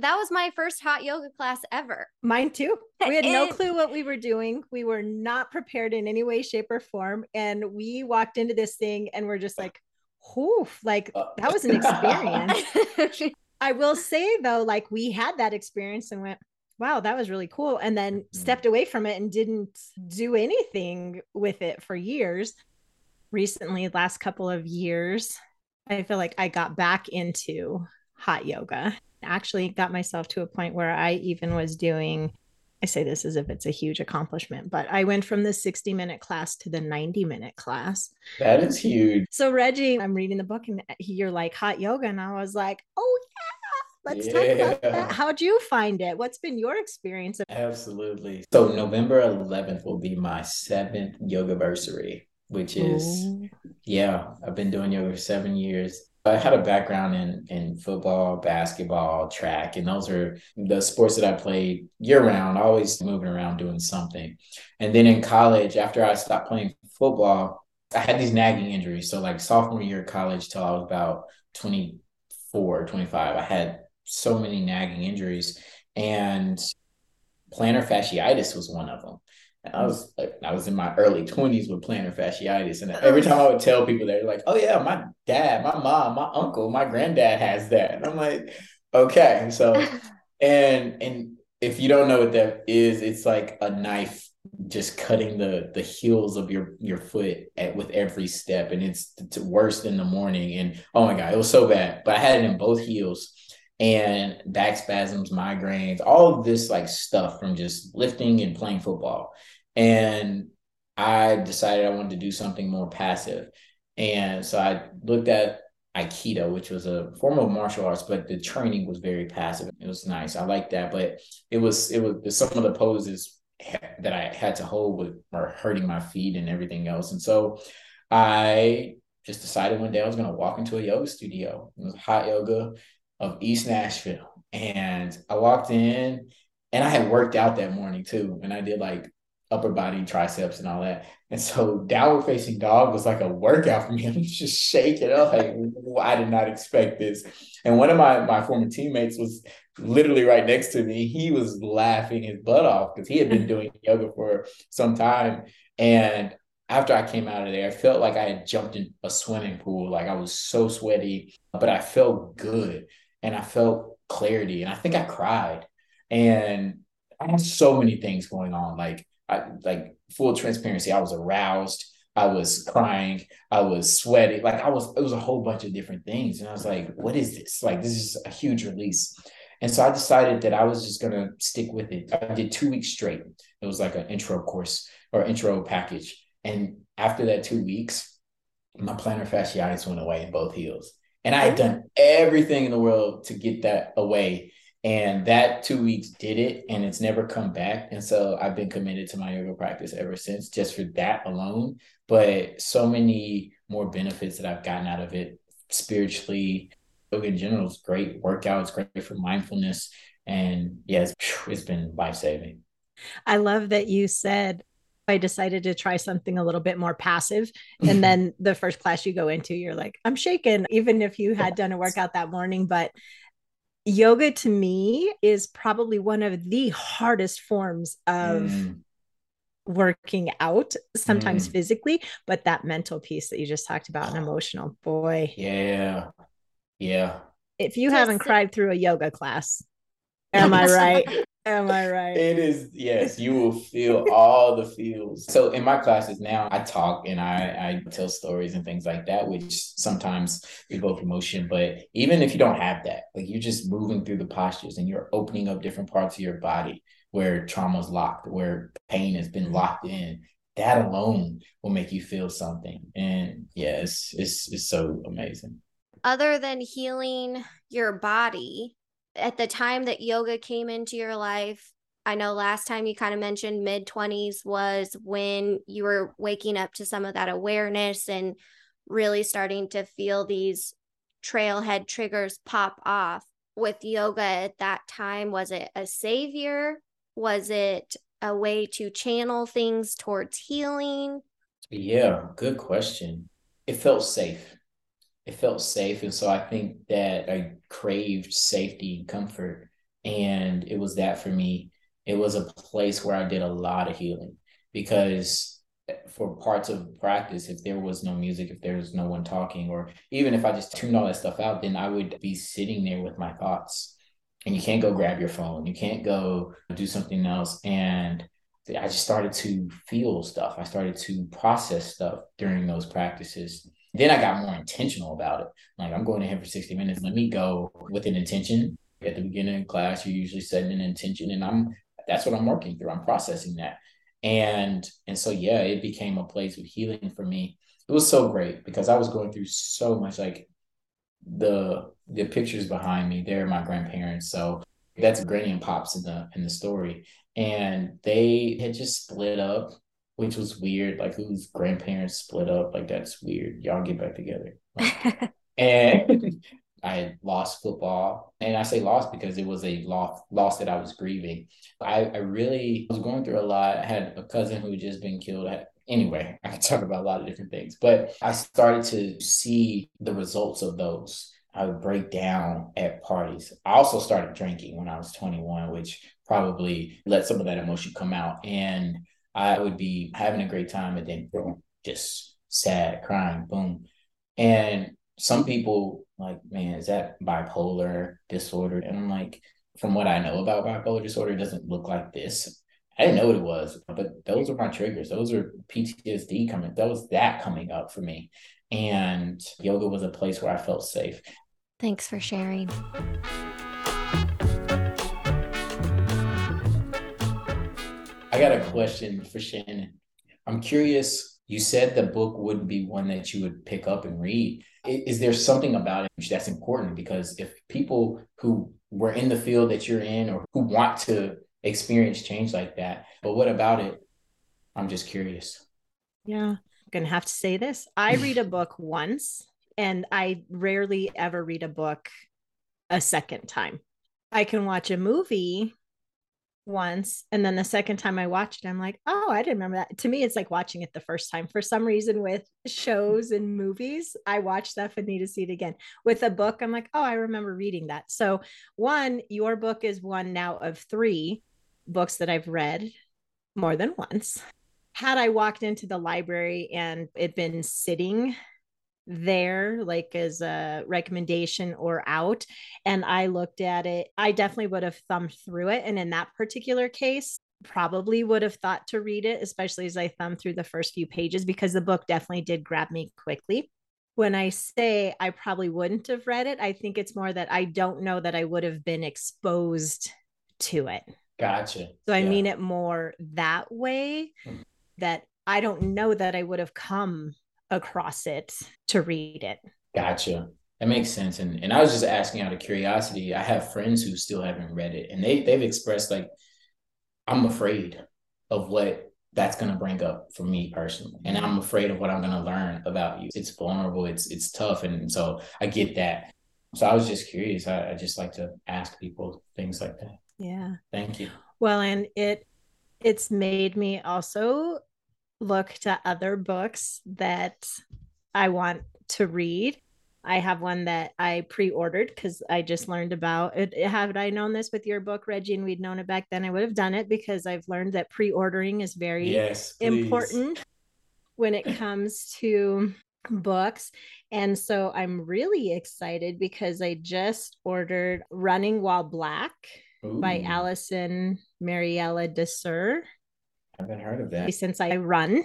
[0.00, 2.08] That was my first hot yoga class ever.
[2.22, 2.76] Mine too.
[3.06, 4.62] We had no clue what we were doing.
[4.70, 7.24] We were not prepared in any way, shape, or form.
[7.32, 9.80] And we walked into this thing and we're just like,
[10.36, 13.32] whoo, like that was an experience.
[13.60, 16.38] I will say though, like we had that experience and went,
[16.80, 17.76] wow, that was really cool.
[17.76, 18.38] And then mm-hmm.
[18.38, 22.54] stepped away from it and didn't do anything with it for years.
[23.30, 25.38] Recently, last couple of years,
[25.86, 28.96] I feel like I got back into hot yoga.
[29.22, 32.32] Actually, got myself to a point where I even was doing
[32.82, 35.92] I say this as if it's a huge accomplishment, but I went from the 60
[35.92, 38.10] minute class to the 90 minute class.
[38.38, 39.26] That is huge.
[39.30, 42.06] So, Reggie, I'm reading the book and you're like hot yoga.
[42.06, 43.18] And I was like, oh,
[44.04, 44.32] Let's yeah.
[44.32, 45.12] talk about that.
[45.12, 46.16] How'd you find it?
[46.16, 47.40] What's been your experience?
[47.48, 48.44] Absolutely.
[48.52, 53.48] So November 11th will be my seventh yoga anniversary, which is Ooh.
[53.84, 56.00] yeah, I've been doing yoga for seven years.
[56.24, 61.24] I had a background in in football, basketball, track, and those are the sports that
[61.24, 64.36] I played year round, always moving around doing something.
[64.80, 69.10] And then in college, after I stopped playing football, I had these nagging injuries.
[69.10, 72.00] So like sophomore year of college till I was about 20
[72.50, 73.36] 24, 25.
[73.36, 75.62] I had so many nagging injuries,
[75.96, 76.58] and
[77.52, 79.18] plantar fasciitis was one of them.
[79.64, 82.82] And I was like, I was in my early 20s with plantar fasciitis.
[82.82, 85.78] And oh, every time I would tell people, they're like, oh, yeah, my dad, my
[85.78, 87.94] mom, my uncle, my granddad has that.
[87.94, 88.54] And I'm like,
[88.94, 89.48] okay.
[89.50, 89.74] So,
[90.40, 94.30] and, and if you don't know what that is, it's like a knife
[94.68, 99.12] just cutting the the heels of your your foot at, with every step and it's,
[99.18, 102.18] it's worse in the morning and oh my god it was so bad but i
[102.18, 103.34] had it in both heels
[103.80, 109.34] and back spasms migraines all of this like stuff from just lifting and playing football.
[109.74, 110.48] And
[110.96, 113.48] i decided i wanted to do something more passive.
[113.96, 115.62] And so i looked at
[115.96, 119.70] aikido which was a form of martial arts but the training was very passive.
[119.80, 120.36] It was nice.
[120.36, 121.18] I liked that but
[121.50, 123.40] it was it was some of the poses
[124.00, 127.12] that I had to hold with or hurting my feet and everything else.
[127.12, 127.60] And so
[128.10, 128.94] I
[129.26, 131.70] just decided one day I was going to walk into a yoga studio.
[131.76, 132.72] It was hot yoga
[133.20, 134.44] of East Nashville.
[134.52, 136.30] And I walked in
[136.72, 138.40] and I had worked out that morning too.
[138.42, 139.10] And I did like
[139.50, 141.06] upper body triceps and all that.
[141.30, 144.06] And so downward facing dog was like a workout for me.
[144.08, 145.12] I was just shaking.
[145.12, 145.32] up.
[145.32, 145.54] like,
[146.00, 147.24] I did not expect this.
[147.64, 149.44] And one of my my former teammates was
[149.78, 151.06] literally right next to me.
[151.06, 155.44] He was laughing his butt off because he had been doing yoga for some time.
[155.78, 156.34] And
[156.68, 159.58] after I came out of there, I felt like I had jumped in a swimming
[159.58, 159.90] pool.
[159.90, 162.86] Like I was so sweaty, but I felt good
[163.22, 164.62] and I felt clarity.
[164.62, 165.66] And I think I cried.
[166.10, 166.80] And
[167.20, 168.76] I had so many things going on.
[168.76, 171.84] Like I like full transparency, I was aroused.
[172.16, 173.22] I was crying.
[173.50, 174.42] I was sweating.
[174.42, 176.40] Like I was, it was a whole bunch of different things.
[176.40, 177.62] And I was like, what is this?
[177.62, 179.16] Like, this is a huge release.
[179.60, 182.10] And so I decided that I was just going to stick with it.
[182.12, 183.22] I did two weeks straight.
[183.62, 186.20] It was like an intro course or intro package.
[186.44, 188.18] And after that two weeks,
[188.76, 190.92] my plantar fasciitis went away in both heels.
[191.24, 194.52] And I had done everything in the world to get that away.
[194.82, 197.88] And that two weeks did it, and it's never come back.
[197.92, 201.76] And so I've been committed to my yoga practice ever since, just for that alone.
[202.08, 206.72] But so many more benefits that I've gotten out of it spiritually,
[207.12, 208.62] yoga in general is great workout.
[208.62, 209.90] It's great for mindfulness.
[210.26, 211.14] And yeah, it's,
[211.46, 212.60] it's been life saving.
[213.26, 214.62] I love that you said
[215.10, 217.50] I decided to try something a little bit more passive.
[217.86, 221.34] And then the first class you go into, you're like, I'm shaken, even if you
[221.34, 222.66] had done a workout that morning.
[222.66, 222.92] But
[223.84, 228.80] yoga to me is probably one of the hardest forms of mm.
[229.66, 231.52] working out, sometimes mm.
[231.52, 235.32] physically, but that mental piece that you just talked about and emotional, boy.
[235.36, 236.10] Yeah.
[236.78, 237.20] Yeah.
[237.58, 239.62] If you Just haven't cried through a yoga class,
[240.32, 241.24] am I right?
[241.46, 242.16] Am I right?
[242.16, 245.24] It is, yes, you will feel all the feels.
[245.32, 249.06] So in my classes now, I talk and I, I tell stories and things like
[249.06, 251.48] that, which sometimes evoke emotion.
[251.48, 254.86] But even if you don't have that, like you're just moving through the postures and
[254.86, 259.50] you're opening up different parts of your body where trauma's locked, where pain has been
[259.50, 260.22] locked in.
[260.56, 262.82] That alone will make you feel something.
[262.94, 265.60] And yes, yeah, it's, it's, it's so amazing
[266.04, 268.76] other than healing your body
[269.20, 271.72] at the time that yoga came into your life
[272.06, 276.56] i know last time you kind of mentioned mid 20s was when you were waking
[276.56, 278.34] up to some of that awareness and
[278.90, 280.74] really starting to feel these
[281.24, 283.24] trailhead triggers pop off.
[283.56, 286.82] With yoga at that time was it a savior?
[287.14, 291.20] Was it a way to channel things towards healing?
[291.70, 293.28] Yeah good question.
[293.66, 294.56] It felt safe
[295.30, 296.02] it felt safe.
[296.02, 299.70] And so I think that I craved safety and comfort.
[300.04, 301.70] And it was that for me.
[302.04, 304.36] It was a place where I did a lot of healing
[304.72, 305.60] because
[306.08, 309.70] for parts of practice, if there was no music, if there was no one talking,
[309.70, 312.84] or even if I just tuned all that stuff out, then I would be sitting
[312.84, 313.96] there with my thoughts.
[314.46, 315.66] And you can't go grab your phone.
[315.66, 317.60] You can't go do something else.
[317.64, 318.24] And
[318.68, 320.56] I just started to feel stuff.
[320.58, 323.68] I started to process stuff during those practices.
[323.92, 325.46] Then I got more intentional about it.
[325.78, 327.00] Like I'm going to him for 60 minutes.
[327.02, 328.76] Let me go with an intention.
[329.02, 331.74] At the beginning of class, you're usually setting an intention, and I'm
[332.06, 332.90] that's what I'm working through.
[332.90, 333.78] I'm processing that.
[334.22, 337.58] And and so yeah, it became a place of healing for me.
[337.88, 340.48] It was so great because I was going through so much like
[341.26, 344.30] the the pictures behind me, they're my grandparents.
[344.30, 344.62] So
[344.96, 347.06] that's Granny and Pops in the in the story.
[347.36, 349.70] And they had just split up
[350.20, 350.98] which was weird.
[350.98, 353.64] Like whose grandparents split up, like that's weird.
[353.64, 354.58] Y'all get back together.
[354.78, 356.44] Like, and
[356.84, 360.78] I lost football, and I say lost because it was a loss loss that I
[360.78, 361.48] was grieving.
[361.80, 363.78] I, I really was going through a lot.
[363.78, 365.48] I had a cousin who had just been killed.
[365.88, 369.90] Anyway, I could talk about a lot of different things, but I started to see
[370.00, 373.52] the results of those I would break down at parties.
[373.64, 377.92] I also started drinking when I was 21, which probably let some of that emotion
[377.96, 378.44] come out.
[378.44, 378.98] And
[379.34, 383.84] I would be having a great time and then boom, just sad, crying, boom.
[384.36, 388.78] And some people like, man, is that bipolar disorder?
[388.78, 389.40] And I'm like,
[389.78, 392.62] from what I know about bipolar disorder, it doesn't look like this.
[392.98, 395.08] I didn't know what it was, but those are my triggers.
[395.08, 396.74] Those are PTSD coming.
[396.74, 398.30] That was that coming up for me.
[398.70, 401.20] And yoga was a place where I felt safe.
[401.78, 402.68] Thanks for sharing.
[408.40, 409.94] Got a question for Shannon.
[410.46, 411.40] I'm curious.
[411.46, 414.64] You said the book wouldn't be one that you would pick up and read.
[414.86, 416.96] Is there something about it that's important?
[416.96, 421.36] Because if people who were in the field that you're in or who want to
[421.62, 424.00] experience change like that, but what about it?
[424.74, 425.64] I'm just curious.
[426.24, 426.58] Yeah, I'm
[426.90, 427.88] going to have to say this.
[427.96, 432.08] I read a book once and I rarely ever read a book
[432.88, 433.80] a second time.
[434.32, 435.74] I can watch a movie
[436.66, 439.78] once and then the second time I watched it I'm like, "Oh, I didn't remember
[439.78, 441.46] that." To me it's like watching it the first time.
[441.48, 445.50] For some reason with shows and movies, I watch stuff and need to see it
[445.50, 445.74] again.
[446.04, 448.42] With a book, I'm like, "Oh, I remember reading that." So,
[448.76, 451.42] one, your book is one now of 3
[451.86, 452.92] books that I've read
[453.54, 454.42] more than once.
[454.92, 458.36] Had I walked into the library and it been sitting
[459.06, 462.44] there like as a recommendation or out
[462.84, 466.28] and i looked at it i definitely would have thumbed through it and in that
[466.36, 470.64] particular case probably would have thought to read it especially as i thumbed through the
[470.64, 473.70] first few pages because the book definitely did grab me quickly
[474.14, 477.64] when i say i probably wouldn't have read it i think it's more that i
[477.64, 480.10] don't know that i would have been exposed
[480.58, 481.02] to it
[481.38, 482.28] gotcha so i yeah.
[482.28, 484.56] mean it more that way hmm.
[484.98, 487.34] that i don't know that i would have come
[487.70, 488.56] across it
[488.88, 489.58] to read it.
[489.94, 490.48] Gotcha.
[490.78, 491.38] That makes sense.
[491.38, 493.34] And and I was just asking out of curiosity.
[493.34, 496.28] I have friends who still haven't read it, and they they've expressed like,
[497.26, 498.02] I'm afraid
[498.50, 502.10] of what that's going to bring up for me personally, and I'm afraid of what
[502.10, 503.28] I'm going to learn about you.
[503.34, 504.06] It's vulnerable.
[504.06, 506.32] It's it's tough, and so I get that.
[506.74, 507.66] So I was just curious.
[507.66, 510.16] I, I just like to ask people things like that.
[510.38, 510.76] Yeah.
[510.92, 511.28] Thank you.
[511.58, 512.46] Well, and it
[513.02, 514.78] it's made me also
[515.40, 517.66] look to other books that
[518.34, 519.76] I want to read.
[520.22, 523.76] I have one that I pre-ordered because I just learned about it.
[523.76, 526.50] Had I known this with your book, Reggie, and we'd known it back then, I
[526.50, 530.62] would have done it because I've learned that pre-ordering is very yes, important
[531.36, 532.92] when it comes to
[533.30, 533.92] books.
[534.30, 539.52] And so I'm really excited because I just ordered Running While Black
[540.04, 540.20] Ooh.
[540.20, 543.04] by Alison Mariella Desir.
[543.80, 544.52] I haven't heard of that.
[544.52, 545.42] Since I run,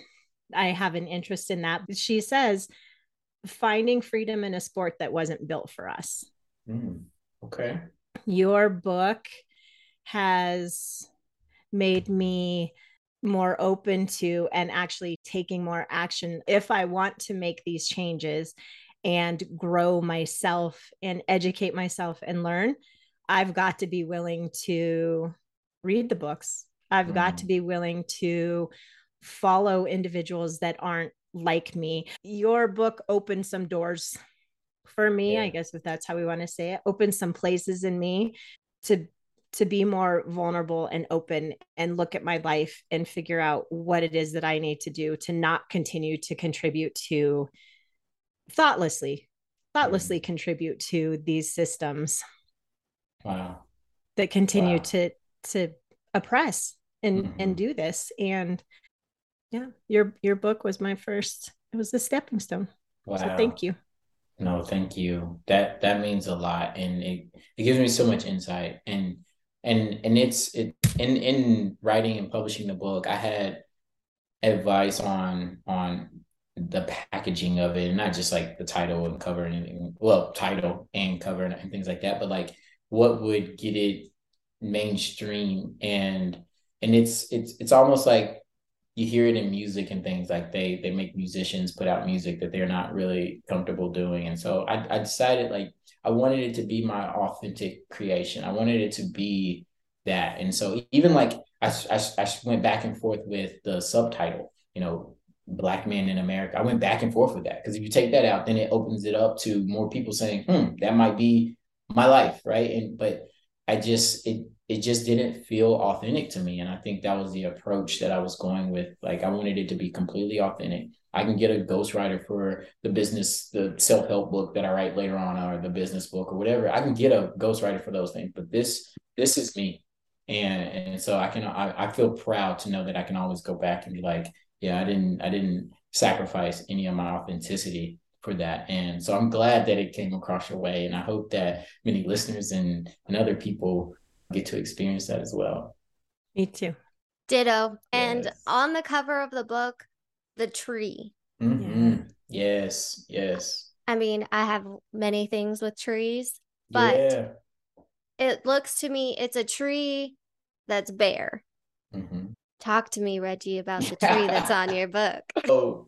[0.53, 1.83] I have an interest in that.
[1.95, 2.67] She says,
[3.47, 6.25] finding freedom in a sport that wasn't built for us.
[6.69, 7.03] Mm,
[7.45, 7.79] okay.
[8.25, 9.25] Your book
[10.03, 11.07] has
[11.71, 12.73] made me
[13.23, 18.53] more open to and actually taking more action if I want to make these changes
[19.05, 22.75] and grow myself and educate myself and learn.
[23.29, 25.33] I've got to be willing to
[25.83, 26.65] read the books
[26.95, 27.15] I've mm.
[27.15, 28.69] got to be willing to
[29.21, 32.07] follow individuals that aren't like me.
[32.23, 34.17] Your book opened some doors
[34.85, 35.43] for me, yeah.
[35.43, 38.35] I guess if that's how we want to say it, opened some places in me
[38.83, 39.07] to
[39.53, 44.03] to be more vulnerable and open and look at my life and figure out what
[44.03, 47.47] it is that I need to do to not continue to contribute to
[48.51, 49.29] thoughtlessly
[49.73, 50.23] thoughtlessly mm.
[50.23, 52.21] contribute to these systems
[53.23, 53.59] wow
[54.17, 54.83] that continue wow.
[54.83, 55.09] to
[55.43, 55.69] to
[56.13, 56.75] oppress
[57.05, 57.41] and mm-hmm.
[57.41, 58.11] and do this.
[58.19, 58.63] And
[59.51, 62.67] yeah your your book was my first it was the stepping stone.
[63.05, 63.17] Wow.
[63.17, 63.75] so thank you.
[64.39, 65.39] No thank you.
[65.47, 67.27] That that means a lot and it
[67.57, 68.79] it gives me so much insight.
[68.85, 69.17] And
[69.65, 73.63] and and it's it in in writing and publishing the book i had
[74.43, 76.21] advice on on
[76.55, 80.31] the packaging of it and not just like the title and cover and anything well
[80.31, 82.55] title and cover and, and things like that but like
[82.89, 84.07] what would get it
[84.61, 86.41] mainstream and
[86.86, 88.41] and it's it's it's almost like
[88.95, 92.39] you hear it in music and things like they they make musicians put out music
[92.39, 94.27] that they're not really comfortable doing.
[94.27, 95.71] And so I, I decided like
[96.05, 98.43] i wanted it to be my authentic creation.
[98.43, 99.65] I wanted it to be
[100.05, 100.39] that.
[100.39, 104.81] And so even like i, I, I went back and forth with the subtitle you
[104.81, 105.17] know
[105.47, 106.57] black men in america.
[106.59, 108.69] I went back and forth with that because if you take that out then it
[108.71, 111.57] opens it up to more people saying hmm that might be
[111.93, 112.71] my life right?
[112.71, 113.27] And but
[113.67, 116.59] I just it it just didn't feel authentic to me.
[116.59, 118.95] And I think that was the approach that I was going with.
[119.01, 120.88] Like I wanted it to be completely authentic.
[121.13, 125.18] I can get a ghostwriter for the business, the self-help book that I write later
[125.18, 126.70] on, or the business book or whatever.
[126.70, 128.32] I can get a ghostwriter for those things.
[128.36, 129.84] But this, this is me.
[130.28, 133.41] And and so I can I, I feel proud to know that I can always
[133.41, 134.26] go back and be like,
[134.59, 138.70] yeah, I didn't I didn't sacrifice any of my authenticity for that.
[138.70, 140.88] And so I'm glad that it came across your way.
[140.88, 143.93] And I hope that many listeners and, and other people
[144.32, 145.76] get to experience that as well.
[146.36, 146.76] Me too.
[147.28, 147.78] Ditto.
[147.91, 148.41] And yes.
[148.45, 149.88] on the cover of the book,
[150.38, 151.13] the tree.
[151.41, 152.07] Mm-hmm.
[152.30, 153.71] Yes, yes.
[153.88, 156.39] I mean, I have many things with trees,
[156.71, 157.28] but yeah.
[158.17, 160.15] it looks to me it's a tree
[160.67, 161.43] that's bare.
[161.93, 162.28] Mm-hmm.
[162.59, 165.23] Talk to me, Reggie, about the tree that's on your book.
[165.49, 165.88] Oh,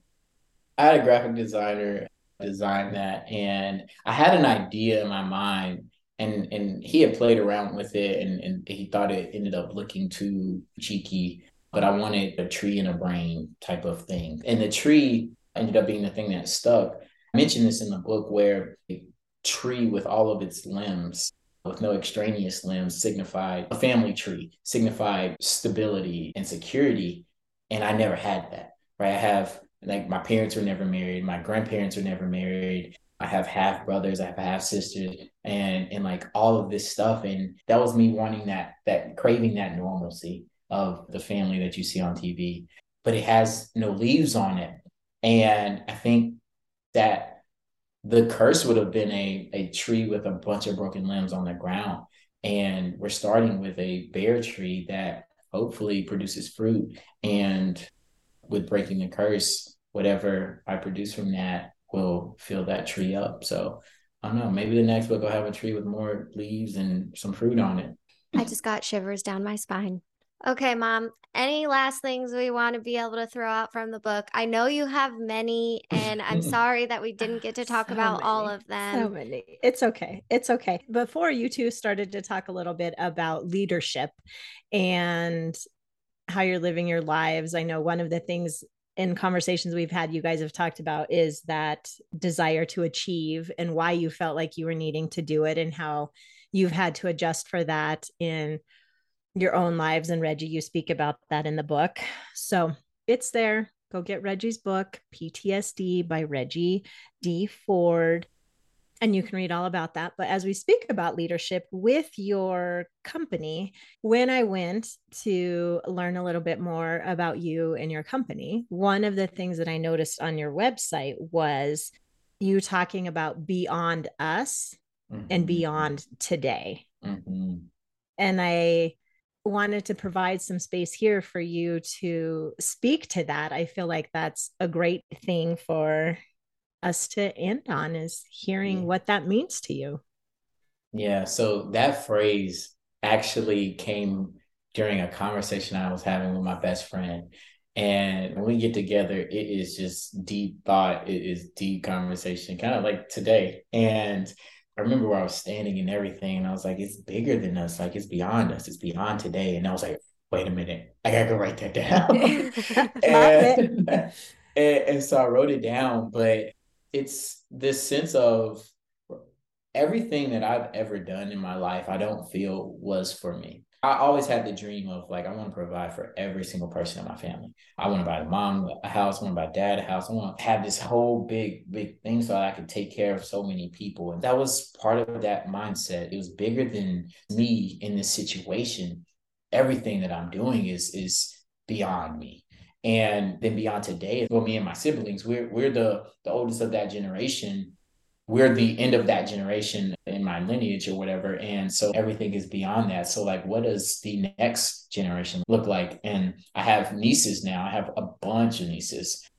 [0.78, 2.08] I had a graphic designer
[2.40, 7.38] design that, and I had an idea in my mind and and he had played
[7.38, 11.90] around with it and, and he thought it ended up looking too cheeky but i
[11.90, 14.42] wanted a tree and a brain type of thing.
[14.46, 16.96] And the tree ended up being the thing that stuck.
[17.34, 19.04] I mentioned this in the book where a
[19.44, 21.32] tree with all of its limbs
[21.66, 27.26] with no extraneous limbs signified a family tree signified stability and security.
[27.70, 29.14] And i never had that right?
[29.14, 33.48] I have like my parents were never married my grandparents were never married I have
[33.48, 37.24] half brothers, I have half sisters, and and like all of this stuff.
[37.24, 41.84] And that was me wanting that that craving that normalcy of the family that you
[41.84, 42.68] see on TV.
[43.04, 44.74] But it has no leaves on it.
[45.24, 46.36] And I think
[46.94, 47.42] that
[48.04, 51.46] the curse would have been a, a tree with a bunch of broken limbs on
[51.46, 52.04] the ground.
[52.44, 57.00] And we're starting with a bare tree that hopefully produces fruit.
[57.24, 57.84] And
[58.44, 63.44] with breaking the curse, whatever I produce from that will fill that tree up.
[63.44, 63.82] So
[64.24, 67.18] I don't know, maybe the next book will have a tree with more leaves and
[67.18, 67.96] some fruit on it.
[68.36, 70.02] I just got shivers down my spine.
[70.46, 74.00] Okay, mom, any last things we want to be able to throw out from the
[74.00, 74.28] book?
[74.34, 77.94] I know you have many, and I'm sorry that we didn't get to talk so
[77.94, 79.04] about many, all of them.
[79.04, 79.60] So many.
[79.64, 80.24] It's okay.
[80.30, 80.80] It's okay.
[80.92, 84.12] Before you two started to talk a little bit about leadership
[84.72, 85.58] and
[86.28, 88.64] how you're living your lives, I know one of the things
[88.98, 93.74] in conversations we've had you guys have talked about is that desire to achieve and
[93.74, 96.10] why you felt like you were needing to do it and how
[96.52, 98.60] you've had to adjust for that in
[99.36, 100.10] your own lives.
[100.10, 102.00] And Reggie you speak about that in the book.
[102.34, 102.74] So
[103.06, 103.72] it's there.
[103.92, 106.84] Go get Reggie's book PTSD by Reggie
[107.22, 107.46] D.
[107.46, 108.28] Ford
[109.02, 110.14] and you can read all about that.
[110.18, 114.90] But as we speak about leadership with your company, when I went
[115.24, 119.58] to learn a little bit more about you and your company, one of the things
[119.58, 121.92] that I noticed on your website was
[122.40, 124.76] you talking about beyond us
[125.12, 125.26] mm-hmm.
[125.30, 126.86] and beyond today.
[127.04, 127.56] Mm-hmm.
[128.18, 128.94] And I
[129.44, 133.52] wanted to provide some space here for you to speak to that.
[133.52, 136.18] I feel like that's a great thing for
[136.84, 140.02] us to end on is hearing what that means to you.
[140.94, 141.26] Yeah.
[141.26, 144.34] So that phrase actually came
[144.74, 147.34] during a conversation I was having with my best friend.
[147.76, 151.10] And when we get together, it is just deep thought.
[151.10, 153.64] It is deep conversation, kind of like today.
[153.72, 154.32] And
[154.78, 157.58] I remember where I was standing and everything, and I was like, it's bigger than
[157.58, 157.80] us.
[157.80, 158.68] Like, it's beyond us.
[158.68, 159.56] It's beyond today.
[159.56, 160.00] And I was like,
[160.32, 162.18] wait a minute, I gotta go write that down.
[163.04, 164.14] and, and,
[164.56, 166.48] and so I wrote it down, but
[166.94, 168.62] it's this sense of
[169.74, 173.64] everything that I've ever done in my life, I don't feel was for me.
[173.84, 177.02] I always had the dream of like, I want to provide for every single person
[177.02, 177.50] in my family.
[177.78, 180.10] I want to buy mom a house, I want to buy dad a house.
[180.10, 183.24] I want to have this whole big, big thing so I could take care of
[183.24, 184.14] so many people.
[184.14, 186.12] And that was part of that mindset.
[186.12, 189.06] It was bigger than me in this situation.
[189.52, 192.44] Everything that I'm doing is is beyond me.
[192.88, 196.72] And then beyond today, well, me and my siblings, we're we're the the oldest of
[196.72, 197.74] that generation.
[198.28, 201.36] We're the end of that generation in my lineage or whatever.
[201.36, 203.10] And so everything is beyond that.
[203.10, 206.00] So like what does the next generation look like?
[206.06, 207.66] And I have nieces now.
[207.66, 209.30] I have a bunch of nieces.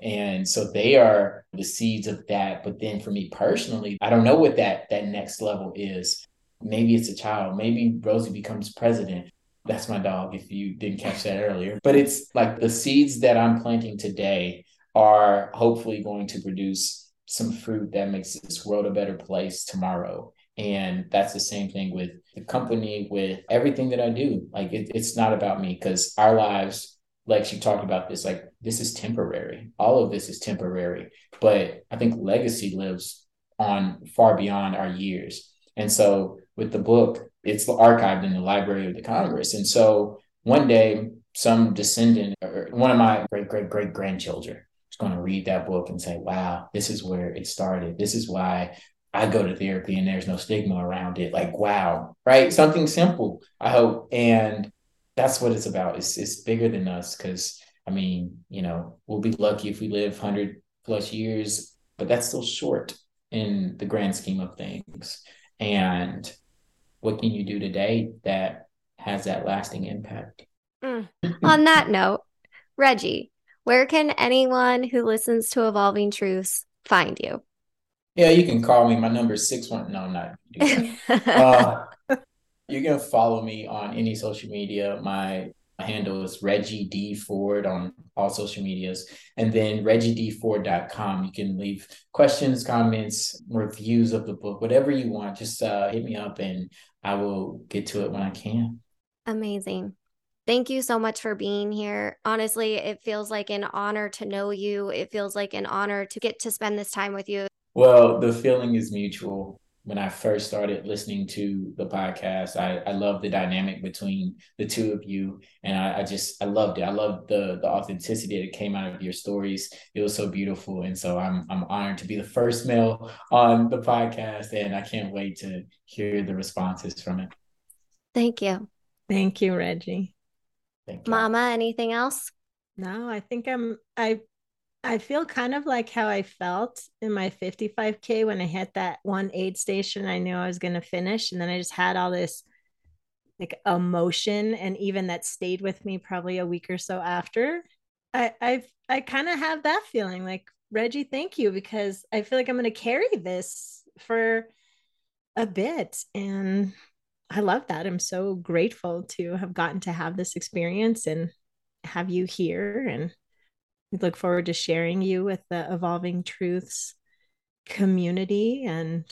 [0.00, 2.64] And so they are the seeds of that.
[2.64, 6.26] But then for me personally, I don't know what that that next level is.
[6.62, 7.58] Maybe it's a child.
[7.58, 9.30] Maybe Rosie becomes president.
[9.66, 11.78] That's my dog, if you didn't catch that earlier.
[11.82, 17.52] But it's like the seeds that I'm planting today are hopefully going to produce some
[17.52, 20.32] fruit that makes this world a better place tomorrow.
[20.56, 24.46] And that's the same thing with the company, with everything that I do.
[24.52, 26.96] Like it, it's not about me because our lives,
[27.26, 29.70] like she talked about this, like this is temporary.
[29.78, 31.10] All of this is temporary.
[31.40, 33.26] But I think legacy lives
[33.58, 35.50] on far beyond our years.
[35.76, 39.54] And so with the book, it's archived in the Library of the Congress.
[39.54, 44.58] And so one day, some descendant or one of my great great great grandchildren
[44.90, 47.98] is going to read that book and say, "Wow, this is where it started.
[47.98, 48.76] This is why."
[49.16, 51.32] I go to therapy and there's no stigma around it.
[51.32, 52.52] Like, wow, right?
[52.52, 54.08] Something simple, I hope.
[54.10, 54.72] And
[55.14, 55.96] that's what it's about.
[55.96, 59.88] It's it's bigger than us because I mean, you know, we'll be lucky if we
[59.88, 62.94] live hundred plus years, but that's still short
[63.30, 65.22] in the grand scheme of things.
[65.60, 66.30] And
[67.04, 70.46] what can you do today that has that lasting impact?
[70.82, 71.06] Mm.
[71.42, 72.22] On that note,
[72.78, 73.30] Reggie,
[73.64, 77.42] where can anyone who listens to Evolving Truths find you?
[78.14, 78.96] Yeah, you can call me.
[78.96, 79.92] My number is six one.
[79.92, 80.38] No, I'm not.
[81.28, 81.84] uh,
[82.68, 84.98] you can follow me on any social media.
[85.02, 85.52] My
[85.82, 89.08] handle is Reggie D Ford on all social medias.
[89.36, 91.24] And then reggiedford.com.
[91.24, 95.36] You can leave questions, comments, reviews of the book, whatever you want.
[95.36, 96.70] Just uh, hit me up and
[97.02, 98.80] I will get to it when I can.
[99.26, 99.94] Amazing.
[100.46, 102.18] Thank you so much for being here.
[102.24, 104.90] Honestly, it feels like an honor to know you.
[104.90, 107.46] It feels like an honor to get to spend this time with you.
[107.74, 112.56] Well, the feeling is mutual when I first started listening to the podcast.
[112.56, 115.40] I, I love the dynamic between the two of you.
[115.62, 116.82] And I, I just I loved it.
[116.82, 119.70] I loved the the authenticity that came out of your stories.
[119.94, 120.82] It was so beautiful.
[120.82, 124.52] And so I'm I'm honored to be the first male on the podcast.
[124.54, 127.28] And I can't wait to hear the responses from it.
[128.14, 128.68] Thank you.
[129.08, 130.14] Thank you, Reggie.
[130.86, 131.10] Thank you.
[131.10, 132.32] Mama, anything else?
[132.76, 134.20] No, I think I'm I
[134.84, 138.98] I feel kind of like how I felt in my 55K when I hit that
[139.02, 140.06] one aid station.
[140.06, 141.32] I knew I was going to finish.
[141.32, 142.44] And then I just had all this
[143.40, 147.64] like emotion and even that stayed with me probably a week or so after.
[148.12, 152.38] I I've I kind of have that feeling like Reggie, thank you because I feel
[152.38, 154.48] like I'm going to carry this for
[155.34, 156.74] a bit and
[157.30, 157.86] I love that.
[157.86, 161.30] I'm so grateful to have gotten to have this experience and
[161.84, 163.14] have you here and
[163.94, 166.96] we look forward to sharing you with the Evolving Truths
[167.64, 169.04] community and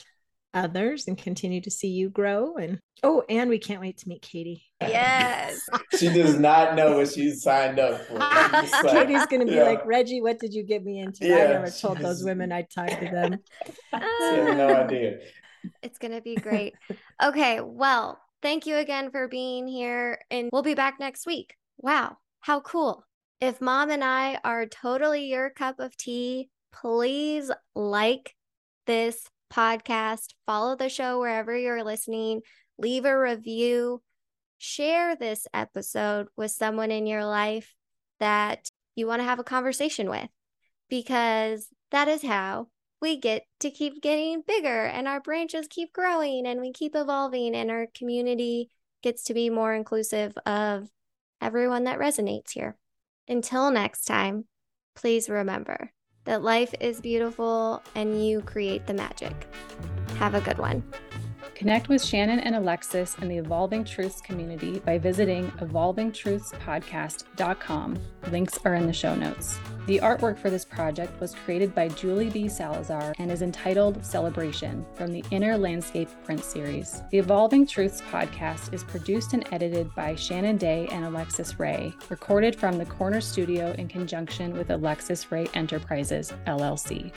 [0.53, 4.21] others and continue to see you grow and oh and we can't wait to meet
[4.21, 4.63] katie.
[4.81, 5.61] Yes.
[5.97, 8.15] She does not know what she's signed up for.
[8.19, 9.63] Like, katie's gonna be yeah.
[9.63, 11.25] like reggie what did you get me into?
[11.25, 13.39] Yeah, i never told those women i'd talk to them.
[13.91, 15.19] She has no idea.
[15.81, 16.75] It's gonna be great.
[17.23, 21.55] Okay well thank you again for being here and we'll be back next week.
[21.77, 23.05] Wow how cool
[23.43, 28.33] if mom and I are totally your cup of tea, please like
[28.85, 32.43] this podcast, follow the show wherever you're listening,
[32.77, 34.01] leave a review,
[34.59, 37.75] share this episode with someone in your life
[38.21, 40.29] that you want to have a conversation with,
[40.89, 42.69] because that is how
[43.01, 47.55] we get to keep getting bigger and our branches keep growing and we keep evolving
[47.55, 48.69] and our community
[49.01, 50.87] gets to be more inclusive of
[51.41, 52.77] everyone that resonates here.
[53.27, 54.45] Until next time,
[54.95, 55.91] please remember
[56.25, 59.33] that life is beautiful and you create the magic.
[60.17, 60.83] Have a good one.
[61.55, 67.99] Connect with Shannon and Alexus in the Evolving Truths community by visiting evolvingtruthspodcast.com.
[68.31, 69.59] Links are in the show notes.
[69.85, 72.47] The artwork for this project was created by Julie B.
[72.47, 77.01] Salazar and is entitled Celebration from the Inner Landscape print series.
[77.11, 82.55] The Evolving Truths podcast is produced and edited by Shannon Day and Alexus Rae, recorded
[82.55, 87.11] from the Corner Studio in conjunction with Alexus Rae Enterprises, LLC.